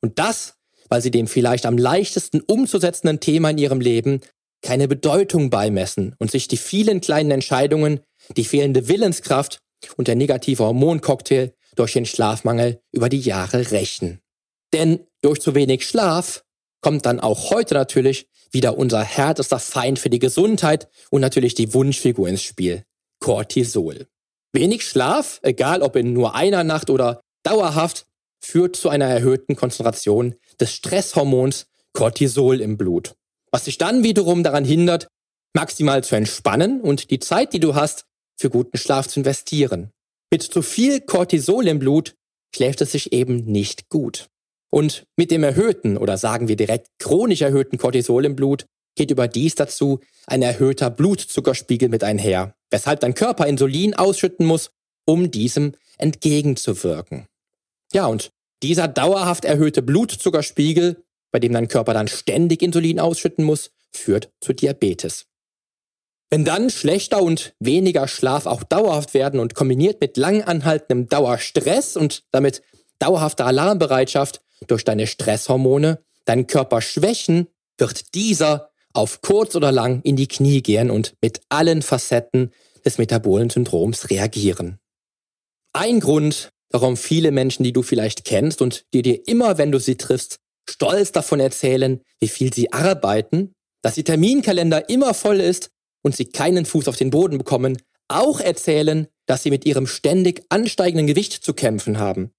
Und 0.00 0.18
das, 0.18 0.56
weil 0.94 1.02
sie 1.02 1.10
dem 1.10 1.26
vielleicht 1.26 1.66
am 1.66 1.76
leichtesten 1.76 2.40
umzusetzenden 2.40 3.18
Thema 3.18 3.50
in 3.50 3.58
ihrem 3.58 3.80
Leben 3.80 4.20
keine 4.62 4.86
Bedeutung 4.86 5.50
beimessen 5.50 6.14
und 6.20 6.30
sich 6.30 6.46
die 6.46 6.56
vielen 6.56 7.00
kleinen 7.00 7.32
Entscheidungen, 7.32 7.98
die 8.36 8.44
fehlende 8.44 8.86
Willenskraft 8.86 9.58
und 9.96 10.06
der 10.06 10.14
negative 10.14 10.62
Hormoncocktail 10.62 11.52
durch 11.74 11.94
den 11.94 12.06
Schlafmangel 12.06 12.80
über 12.92 13.08
die 13.08 13.18
Jahre 13.18 13.72
rächen. 13.72 14.20
Denn 14.72 15.00
durch 15.20 15.40
zu 15.40 15.56
wenig 15.56 15.84
Schlaf 15.84 16.44
kommt 16.80 17.06
dann 17.06 17.18
auch 17.18 17.50
heute 17.50 17.74
natürlich 17.74 18.28
wieder 18.52 18.78
unser 18.78 19.02
härtester 19.02 19.58
Feind 19.58 19.98
für 19.98 20.10
die 20.10 20.20
Gesundheit 20.20 20.88
und 21.10 21.22
natürlich 21.22 21.56
die 21.56 21.74
Wunschfigur 21.74 22.28
ins 22.28 22.42
Spiel. 22.44 22.84
Cortisol. 23.18 24.06
Wenig 24.52 24.86
Schlaf, 24.86 25.40
egal 25.42 25.82
ob 25.82 25.96
in 25.96 26.12
nur 26.12 26.36
einer 26.36 26.62
Nacht 26.62 26.88
oder 26.88 27.20
dauerhaft, 27.42 28.06
führt 28.44 28.76
zu 28.76 28.88
einer 28.88 29.06
erhöhten 29.06 29.56
Konzentration 29.56 30.34
des 30.60 30.72
Stresshormons 30.72 31.66
Cortisol 31.92 32.60
im 32.60 32.76
Blut, 32.76 33.14
was 33.50 33.64
dich 33.64 33.78
dann 33.78 34.02
wiederum 34.02 34.42
daran 34.42 34.64
hindert, 34.64 35.08
maximal 35.54 36.02
zu 36.02 36.16
entspannen 36.16 36.80
und 36.80 37.10
die 37.10 37.20
Zeit, 37.20 37.52
die 37.52 37.60
du 37.60 37.74
hast, 37.74 38.04
für 38.36 38.50
guten 38.50 38.76
Schlaf 38.76 39.06
zu 39.06 39.20
investieren. 39.20 39.90
Mit 40.30 40.42
zu 40.42 40.62
viel 40.62 41.00
Cortisol 41.00 41.68
im 41.68 41.78
Blut 41.78 42.14
schläft 42.54 42.80
es 42.80 42.92
sich 42.92 43.12
eben 43.12 43.44
nicht 43.44 43.88
gut. 43.88 44.28
Und 44.70 45.04
mit 45.16 45.30
dem 45.30 45.44
erhöhten 45.44 45.96
oder 45.96 46.18
sagen 46.18 46.48
wir 46.48 46.56
direkt 46.56 46.88
chronisch 46.98 47.42
erhöhten 47.42 47.78
Cortisol 47.78 48.24
im 48.24 48.34
Blut 48.34 48.66
geht 48.96 49.10
überdies 49.10 49.54
dazu 49.54 50.00
ein 50.26 50.42
erhöhter 50.42 50.90
Blutzuckerspiegel 50.90 51.88
mit 51.88 52.02
einher, 52.02 52.54
weshalb 52.70 53.00
dein 53.00 53.14
Körper 53.14 53.46
Insulin 53.46 53.94
ausschütten 53.94 54.46
muss, 54.46 54.70
um 55.04 55.30
diesem 55.30 55.74
entgegenzuwirken. 55.98 57.26
Ja, 57.92 58.06
und 58.06 58.30
dieser 58.64 58.88
dauerhaft 58.88 59.44
erhöhte 59.44 59.82
Blutzuckerspiegel, 59.82 61.04
bei 61.30 61.38
dem 61.38 61.52
dein 61.52 61.68
Körper 61.68 61.92
dann 61.92 62.08
ständig 62.08 62.62
Insulin 62.62 62.98
ausschütten 62.98 63.44
muss, 63.44 63.70
führt 63.92 64.32
zu 64.40 64.54
Diabetes. 64.54 65.26
Wenn 66.30 66.46
dann 66.46 66.70
schlechter 66.70 67.22
und 67.22 67.54
weniger 67.60 68.08
Schlaf 68.08 68.46
auch 68.46 68.62
dauerhaft 68.62 69.12
werden 69.12 69.38
und 69.38 69.54
kombiniert 69.54 70.00
mit 70.00 70.16
lang 70.16 70.42
anhaltendem 70.42 71.08
Dauerstress 71.08 71.96
und 71.96 72.24
damit 72.30 72.62
dauerhafter 72.98 73.46
Alarmbereitschaft 73.46 74.40
durch 74.66 74.82
deine 74.82 75.06
Stresshormone 75.06 76.02
deinen 76.24 76.46
Körper 76.46 76.80
schwächen, 76.80 77.48
wird 77.76 78.14
dieser 78.14 78.70
auf 78.94 79.20
kurz 79.20 79.54
oder 79.54 79.72
lang 79.72 80.00
in 80.02 80.16
die 80.16 80.28
Knie 80.28 80.62
gehen 80.62 80.90
und 80.90 81.14
mit 81.20 81.42
allen 81.50 81.82
Facetten 81.82 82.50
des 82.84 82.96
metabolen 82.96 83.50
Syndroms 83.50 84.08
reagieren. 84.08 84.78
Ein 85.74 86.00
Grund, 86.00 86.50
warum 86.70 86.96
viele 86.96 87.30
Menschen, 87.30 87.64
die 87.64 87.72
du 87.72 87.82
vielleicht 87.82 88.24
kennst 88.24 88.62
und 88.62 88.84
die 88.92 89.02
dir 89.02 89.26
immer, 89.26 89.58
wenn 89.58 89.72
du 89.72 89.78
sie 89.78 89.96
triffst, 89.96 90.38
stolz 90.68 91.12
davon 91.12 91.40
erzählen, 91.40 92.00
wie 92.20 92.28
viel 92.28 92.52
sie 92.52 92.72
arbeiten, 92.72 93.52
dass 93.82 93.96
ihr 93.98 94.04
Terminkalender 94.04 94.88
immer 94.88 95.14
voll 95.14 95.40
ist 95.40 95.70
und 96.02 96.16
sie 96.16 96.26
keinen 96.26 96.64
Fuß 96.64 96.88
auf 96.88 96.96
den 96.96 97.10
Boden 97.10 97.38
bekommen, 97.38 97.80
auch 98.08 98.40
erzählen, 98.40 99.08
dass 99.26 99.42
sie 99.42 99.50
mit 99.50 99.64
ihrem 99.64 99.86
ständig 99.86 100.44
ansteigenden 100.48 101.06
Gewicht 101.06 101.32
zu 101.32 101.54
kämpfen 101.54 101.98
haben. 101.98 102.32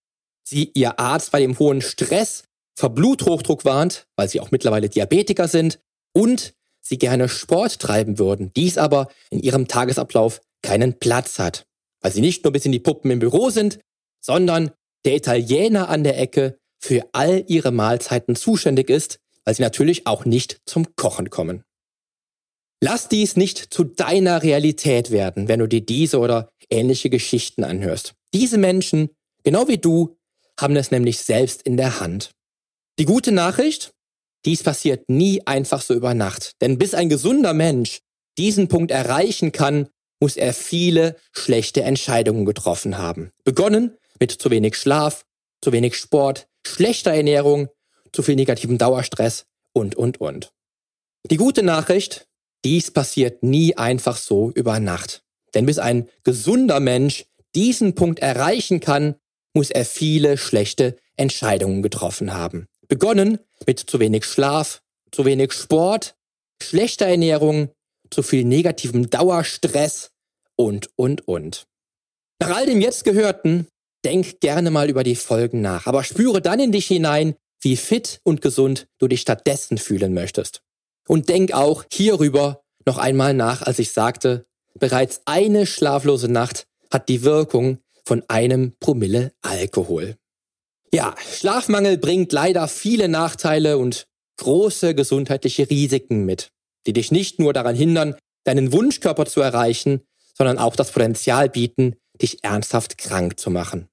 Sie 0.43 0.71
ihr 0.73 0.99
Arzt 0.99 1.31
bei 1.31 1.39
dem 1.39 1.57
hohen 1.57 1.81
Stress 1.81 2.43
vor 2.77 2.89
Bluthochdruck 2.89 3.65
warnt, 3.65 4.05
weil 4.15 4.29
sie 4.29 4.39
auch 4.39 4.51
mittlerweile 4.51 4.89
Diabetiker 4.89 5.47
sind 5.47 5.79
und 6.13 6.53
sie 6.81 6.97
gerne 6.97 7.29
Sport 7.29 7.79
treiben 7.79 8.19
würden, 8.19 8.51
dies 8.55 8.77
aber 8.77 9.07
in 9.31 9.39
ihrem 9.39 9.67
Tagesablauf 9.67 10.41
keinen 10.61 10.99
Platz 10.99 11.39
hat, 11.39 11.65
weil 12.01 12.11
sie 12.11 12.21
nicht 12.21 12.43
nur 12.43 12.53
bis 12.53 12.65
in 12.65 12.71
die 12.71 12.79
Puppen 12.79 13.09
im 13.09 13.19
Büro 13.19 13.49
sind, 13.49 13.79
sondern 14.25 14.71
der 15.05 15.15
Italiener 15.15 15.87
an 15.89 16.03
der 16.03 16.19
Ecke 16.19 16.57
für 16.79 17.07
all 17.13 17.43
ihre 17.47 17.71
Mahlzeiten 17.71 18.35
zuständig 18.35 18.89
ist, 18.89 19.19
weil 19.43 19.53
sie 19.53 19.61
natürlich 19.61 20.07
auch 20.07 20.25
nicht 20.25 20.61
zum 20.65 20.95
Kochen 20.95 21.29
kommen. 21.29 21.63
Lass 22.81 23.07
dies 23.07 23.35
nicht 23.35 23.57
zu 23.73 23.83
deiner 23.83 24.43
Realität 24.43 25.11
werden, 25.11 25.47
wenn 25.47 25.59
du 25.59 25.67
dir 25.67 25.81
diese 25.81 26.19
oder 26.19 26.49
ähnliche 26.69 27.09
Geschichten 27.09 27.63
anhörst. 27.63 28.13
Diese 28.33 28.57
Menschen, 28.57 29.09
genau 29.43 29.67
wie 29.67 29.77
du, 29.77 30.17
haben 30.59 30.75
es 30.75 30.91
nämlich 30.91 31.19
selbst 31.19 31.61
in 31.61 31.77
der 31.77 31.99
Hand. 31.99 32.31
Die 32.97 33.05
gute 33.05 33.31
Nachricht, 33.31 33.93
dies 34.45 34.63
passiert 34.63 35.09
nie 35.09 35.41
einfach 35.45 35.81
so 35.81 35.93
über 35.93 36.13
Nacht. 36.13 36.53
Denn 36.61 36.77
bis 36.77 36.93
ein 36.93 37.09
gesunder 37.09 37.53
Mensch 37.53 37.99
diesen 38.37 38.67
Punkt 38.67 38.91
erreichen 38.91 39.51
kann, 39.51 39.87
muss 40.25 40.37
er 40.37 40.55
viele 40.55 41.15
schlechte 41.33 41.83
Entscheidungen 41.83 42.45
getroffen 42.45 42.97
haben. 42.97 43.29
Begonnen 43.43 43.95
mit 44.19 44.31
zu 44.31 44.49
wenig 44.49 44.75
Schlaf, 44.75 45.23
zu 45.61 45.71
wenig 45.71 45.95
Sport, 45.95 46.47
schlechter 46.65 47.13
Ernährung, 47.13 47.69
zu 48.11 48.23
viel 48.23 48.35
negativem 48.35 48.79
Dauerstress 48.79 49.45
und, 49.71 49.93
und, 49.93 50.19
und. 50.19 50.51
Die 51.29 51.37
gute 51.37 51.61
Nachricht, 51.61 52.27
dies 52.63 52.89
passiert 52.89 53.43
nie 53.43 53.77
einfach 53.77 54.17
so 54.17 54.49
über 54.49 54.79
Nacht. 54.79 55.21
Denn 55.53 55.67
bis 55.67 55.77
ein 55.77 56.09
gesunder 56.23 56.79
Mensch 56.79 57.25
diesen 57.53 57.93
Punkt 57.93 58.17
erreichen 58.17 58.79
kann, 58.79 59.13
muss 59.53 59.69
er 59.69 59.85
viele 59.85 60.39
schlechte 60.39 60.95
Entscheidungen 61.17 61.83
getroffen 61.83 62.33
haben. 62.33 62.65
Begonnen 62.87 63.37
mit 63.67 63.77
zu 63.77 63.99
wenig 63.99 64.25
Schlaf, 64.25 64.81
zu 65.11 65.23
wenig 65.23 65.53
Sport, 65.53 66.15
schlechter 66.59 67.05
Ernährung, 67.05 67.69
zu 68.09 68.23
viel 68.23 68.43
negativem 68.43 69.11
Dauerstress 69.11 70.09
und, 70.55 70.89
und, 70.95 71.27
und. 71.27 71.65
Nach 72.39 72.55
all 72.55 72.65
dem 72.65 72.81
jetzt 72.81 73.03
Gehörten, 73.03 73.67
denk 74.03 74.39
gerne 74.39 74.71
mal 74.71 74.89
über 74.89 75.03
die 75.03 75.15
Folgen 75.15 75.61
nach, 75.61 75.87
aber 75.87 76.03
spüre 76.03 76.41
dann 76.41 76.59
in 76.59 76.71
dich 76.71 76.87
hinein, 76.87 77.35
wie 77.61 77.77
fit 77.77 78.19
und 78.23 78.41
gesund 78.41 78.87
du 78.99 79.07
dich 79.07 79.21
stattdessen 79.21 79.77
fühlen 79.77 80.13
möchtest. 80.13 80.61
Und 81.07 81.29
denk 81.29 81.53
auch 81.53 81.85
hierüber 81.91 82.61
noch 82.85 82.97
einmal 82.97 83.33
nach, 83.33 83.61
als 83.61 83.79
ich 83.79 83.91
sagte, 83.91 84.45
bereits 84.79 85.21
eine 85.25 85.65
schlaflose 85.65 86.27
Nacht 86.27 86.67
hat 86.91 87.09
die 87.09 87.23
Wirkung 87.23 87.79
von 88.03 88.23
einem 88.27 88.73
Promille 88.79 89.33
Alkohol. 89.41 90.15
Ja, 90.93 91.15
Schlafmangel 91.33 91.97
bringt 91.97 92.31
leider 92.31 92.67
viele 92.67 93.07
Nachteile 93.07 93.77
und 93.77 94.07
große 94.37 94.93
gesundheitliche 94.93 95.69
Risiken 95.69 96.25
mit, 96.25 96.49
die 96.85 96.93
dich 96.93 97.11
nicht 97.11 97.39
nur 97.39 97.53
daran 97.53 97.75
hindern, 97.75 98.15
deinen 98.43 98.71
Wunschkörper 98.71 99.25
zu 99.25 99.41
erreichen, 99.41 100.01
sondern 100.37 100.59
auch 100.59 100.75
das 100.75 100.91
Potenzial 100.91 101.49
bieten, 101.49 101.95
dich 102.21 102.43
ernsthaft 102.43 102.97
krank 102.97 103.39
zu 103.39 103.49
machen. 103.49 103.87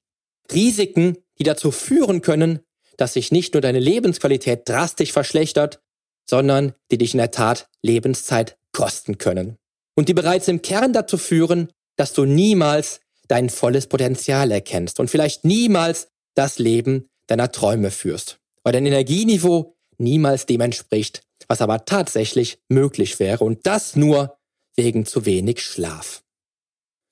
Risiken, 0.53 1.17
die 1.39 1.45
dazu 1.45 1.71
führen 1.71 2.21
können, 2.21 2.61
dass 2.97 3.15
sich 3.15 3.33
nicht 3.33 3.55
nur 3.55 3.61
deine 3.61 3.81
Lebensqualität 3.81 4.69
drastisch 4.69 5.13
verschlechtert, 5.13 5.81
sondern 6.29 6.75
die 6.91 6.99
dich 6.99 7.15
in 7.15 7.19
der 7.19 7.31
Tat 7.31 7.69
Lebenszeit 7.83 8.57
kosten 8.73 9.19
können. 9.19 9.57
Und 9.95 10.09
die 10.09 10.15
bereits 10.15 10.49
im 10.49 10.63
Kern 10.63 10.93
dazu 10.93 11.19
führen, 11.19 11.69
dass 11.97 12.13
du 12.13 12.25
niemals 12.25 13.01
dein 13.29 13.51
volles 13.51 13.87
Potenzial 13.87 14.51
erkennst 14.51 15.01
und 15.01 15.11
vielleicht 15.11 15.45
niemals 15.45 16.09
das 16.35 16.59
Leben 16.59 17.09
deiner 17.27 17.53
Träume 17.53 17.91
führst, 17.91 18.39
weil 18.63 18.73
dein 18.73 18.87
Energieniveau 18.87 19.75
niemals 19.99 20.47
dem 20.47 20.61
entspricht, 20.61 21.23
was 21.49 21.61
aber 21.61 21.85
tatsächlich 21.85 22.59
möglich 22.69 23.19
wäre 23.21 23.45
und 23.45 23.67
das 23.67 23.97
nur 23.97 24.39
wegen 24.75 25.07
zu 25.07 25.27
wenig 25.27 25.61
Schlaf. 25.61 26.23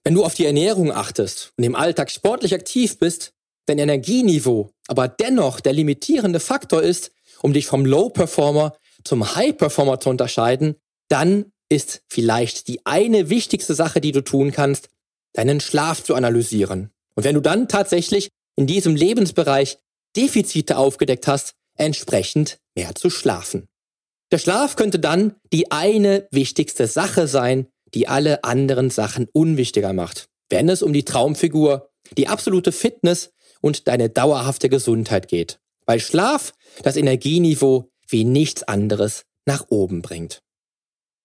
Wenn 0.04 0.14
du 0.14 0.24
auf 0.24 0.34
die 0.34 0.46
Ernährung 0.46 0.92
achtest 0.92 1.52
und 1.56 1.64
im 1.64 1.74
Alltag 1.74 2.10
sportlich 2.10 2.54
aktiv 2.54 2.98
bist, 2.98 3.32
dein 3.66 3.78
Energieniveau 3.78 4.72
aber 4.90 5.06
dennoch 5.06 5.60
der 5.60 5.72
limitierende 5.72 6.40
Faktor 6.40 6.82
ist, 6.82 7.12
um 7.42 7.52
dich 7.52 7.66
vom 7.66 7.86
Low-Performer 7.86 8.76
zum 9.04 9.36
High-Performer 9.36 10.00
zu 10.00 10.10
unterscheiden, 10.10 10.74
dann 11.08 11.52
ist 11.68 12.02
vielleicht 12.08 12.66
die 12.66 12.84
eine 12.84 13.30
wichtigste 13.30 13.74
Sache, 13.74 14.00
die 14.00 14.10
du 14.10 14.20
tun 14.20 14.50
kannst, 14.50 14.88
deinen 15.32 15.60
Schlaf 15.60 16.02
zu 16.02 16.16
analysieren. 16.16 16.90
Und 17.14 17.22
wenn 17.22 17.36
du 17.36 17.40
dann 17.40 17.68
tatsächlich 17.68 18.30
in 18.56 18.66
diesem 18.66 18.96
Lebensbereich 18.96 19.78
Defizite 20.16 20.76
aufgedeckt 20.76 21.28
hast, 21.28 21.54
entsprechend 21.76 22.58
mehr 22.74 22.96
zu 22.96 23.10
schlafen. 23.10 23.68
Der 24.32 24.38
Schlaf 24.38 24.74
könnte 24.74 24.98
dann 24.98 25.36
die 25.52 25.70
eine 25.70 26.26
wichtigste 26.32 26.88
Sache 26.88 27.28
sein, 27.28 27.68
die 27.94 28.08
alle 28.08 28.44
anderen 28.44 28.90
Sachen 28.90 29.28
unwichtiger 29.32 29.92
macht, 29.92 30.28
wenn 30.48 30.68
es 30.68 30.82
um 30.82 30.92
die 30.92 31.04
Traumfigur, 31.04 31.90
die 32.16 32.28
absolute 32.28 32.72
Fitness 32.72 33.32
und 33.60 33.88
deine 33.88 34.08
dauerhafte 34.08 34.68
Gesundheit 34.68 35.28
geht, 35.28 35.60
weil 35.86 36.00
Schlaf 36.00 36.52
das 36.82 36.96
Energieniveau 36.96 37.90
wie 38.08 38.24
nichts 38.24 38.62
anderes 38.62 39.24
nach 39.46 39.66
oben 39.68 40.02
bringt. 40.02 40.40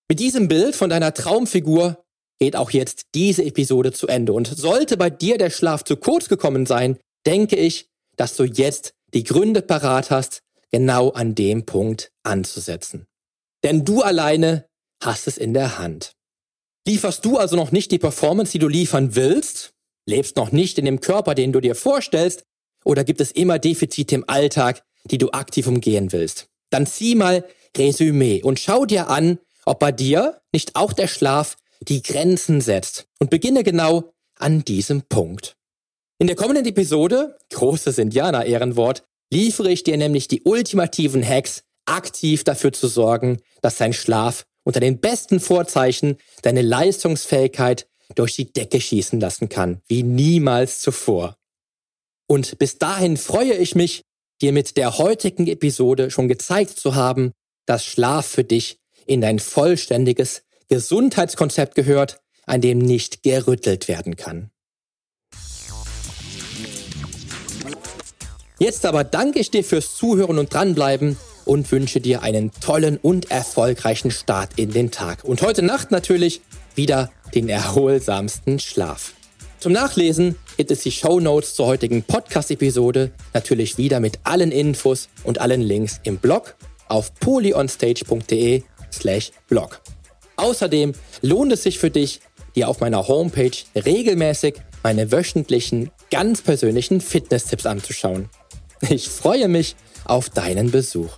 Mit 0.08 0.20
diesem 0.20 0.48
Bild 0.48 0.76
von 0.76 0.90
deiner 0.90 1.14
Traumfigur 1.14 2.04
geht 2.40 2.56
auch 2.56 2.72
jetzt 2.72 3.04
diese 3.16 3.44
Episode 3.44 3.92
zu 3.92 4.08
Ende 4.08 4.34
und 4.34 4.48
sollte 4.48 4.98
bei 4.98 5.10
dir 5.10 5.38
der 5.38 5.50
Schlaf 5.50 5.84
zu 5.84 5.98
kurz 5.98 6.30
gekommen 6.30 6.66
sein, 6.66 6.98
denke 7.26 7.56
ich, 7.56 7.88
dass 8.18 8.36
du 8.36 8.44
jetzt 8.44 8.94
die 9.14 9.24
Gründe 9.24 9.62
parat 9.62 10.12
hast, 10.12 10.42
genau 10.72 11.10
an 11.12 11.36
dem 11.36 11.66
Punkt 11.66 12.12
anzusetzen. 12.24 13.08
Denn 13.64 13.86
du 13.86 14.02
alleine 14.02 14.68
hast 15.02 15.28
es 15.28 15.38
in 15.38 15.54
der 15.54 15.80
Hand. 15.80 16.15
Lieferst 16.88 17.26
du 17.26 17.38
also 17.38 17.56
noch 17.56 17.72
nicht 17.72 17.92
die 17.92 17.98
Performance, 17.98 18.52
die 18.52 18.60
du 18.60 18.68
liefern 18.68 19.16
willst? 19.16 19.74
Lebst 20.06 20.36
noch 20.36 20.52
nicht 20.52 20.78
in 20.78 20.86
dem 20.86 21.02
Körper, 21.02 21.34
den 21.34 21.52
du 21.52 21.60
dir 21.60 21.74
vorstellst? 21.74 22.44
Oder 22.84 23.04
gibt 23.04 23.22
es 23.22 23.32
immer 23.32 23.58
Defizite 23.58 24.14
im 24.14 24.26
Alltag, 24.28 24.84
die 25.06 25.18
du 25.18 25.32
aktiv 25.32 25.66
umgehen 25.66 26.12
willst? 26.12 26.48
Dann 26.70 26.86
zieh 26.86 27.16
mal 27.16 27.44
Resümee 27.76 28.44
und 28.44 28.60
schau 28.60 28.86
dir 28.86 29.10
an, 29.10 29.40
ob 29.66 29.80
bei 29.80 29.92
dir 29.92 30.42
nicht 30.54 30.76
auch 30.76 30.94
der 30.94 31.08
Schlaf 31.08 31.58
die 31.82 32.04
Grenzen 32.04 32.62
setzt 32.62 33.08
und 33.20 33.32
beginne 33.32 33.64
genau 33.64 34.14
an 34.38 34.64
diesem 34.64 35.02
Punkt. 35.04 35.58
In 36.20 36.28
der 36.28 36.36
kommenden 36.36 36.66
Episode, 36.66 37.38
großes 37.52 37.98
Indianer-Ehrenwort, 37.98 39.04
liefere 39.32 39.72
ich 39.72 39.84
dir 39.84 39.98
nämlich 39.98 40.28
die 40.28 40.44
ultimativen 40.44 41.28
Hacks, 41.28 41.64
aktiv 41.86 42.44
dafür 42.44 42.74
zu 42.74 42.88
sorgen, 42.88 43.42
dass 43.62 43.78
dein 43.78 43.94
Schlaf 43.94 44.46
unter 44.66 44.82
den 44.82 45.00
besten 45.00 45.40
Vorzeichen 45.40 46.18
deine 46.42 46.62
Leistungsfähigkeit 46.62 47.88
durch 48.16 48.36
die 48.36 48.52
Decke 48.52 48.82
schießen 48.82 49.20
lassen 49.20 49.48
kann, 49.48 49.82
wie 49.88 50.04
niemals 50.04 50.82
zuvor. 50.82 51.38
Und 52.28 52.58
bis 52.60 52.78
dahin 52.78 53.16
freue 53.16 53.54
ich 53.54 53.76
mich, 53.76 54.04
dir 54.42 54.52
mit 54.52 54.76
der 54.76 54.98
heutigen 54.98 55.48
Episode 55.48 56.12
schon 56.12 56.28
gezeigt 56.28 56.78
zu 56.78 56.96
haben, 56.96 57.32
dass 57.66 57.86
Schlaf 57.86 58.26
für 58.26 58.44
dich 58.44 58.80
in 59.06 59.22
dein 59.22 59.40
vollständiges 59.40 60.44
Gesundheitskonzept 60.68 61.76
gehört, 61.76 62.20
an 62.46 62.62
dem 62.62 62.80
nicht 62.80 63.24
gerüttelt 63.24 63.88
werden 63.88 64.16
kann. 64.16 64.50
Jetzt 68.58 68.86
aber 68.86 69.04
danke 69.04 69.40
ich 69.40 69.52
dir 69.52 69.64
fürs 69.64 69.96
Zuhören 69.96 70.40
und 70.40 70.54
dranbleiben 70.54 71.18
und 71.46 71.72
wünsche 71.72 72.02
dir 72.02 72.24
einen 72.24 72.52
tollen 72.52 72.98
und 72.98 73.32
erfolgreichen 73.32 74.12
Start 74.12 74.52
in 74.58 74.72
den 74.72 74.92
Tag. 74.92 75.24
Und 75.24 75.42
heute 75.42 75.62
Nacht 75.62 75.92
natürlich 75.92 76.42
wieder 76.76 77.12
den 77.34 77.48
erholsamsten 77.50 78.60
Schlaf. 78.60 79.14
Zum 79.60 79.72
Nachlesen 79.72 80.36
gibt 80.58 80.72
es 80.72 80.84
die 80.84 80.92
Show 80.92 81.20
Notes 81.20 81.56
zur 81.56 81.68
heutigen 81.68 82.04
Podcast-Episode 82.04 83.12
natürlich 83.34 83.78
wieder 83.78 84.00
mit 84.00 84.20
allen 84.24 84.52
Infos 84.52 85.10
und 85.24 85.40
allen 85.40 85.62
Links 85.62 86.00
im 86.04 86.18
Blog 86.18 86.56
auf 86.88 87.14
polyonstage.de 87.16 88.64
slash 88.92 89.32
blog. 89.48 89.82
Außerdem 90.36 90.94
lohnt 91.22 91.52
es 91.54 91.64
sich 91.64 91.80
für 91.80 91.90
dich, 91.90 92.20
dir 92.56 92.70
auf 92.70 92.80
meiner 92.80 93.08
Homepage 93.08 93.58
regelmäßig 93.76 94.56
meine 94.84 95.12
wöchentlichen, 95.12 95.90
ganz 96.12 96.42
persönlichen 96.42 97.02
Fitness-Tipps 97.02 97.66
anzuschauen. 97.66 98.30
Ich 98.90 99.10
freue 99.10 99.48
mich 99.48 99.76
auf 100.04 100.30
deinen 100.30 100.70
Besuch. 100.70 101.18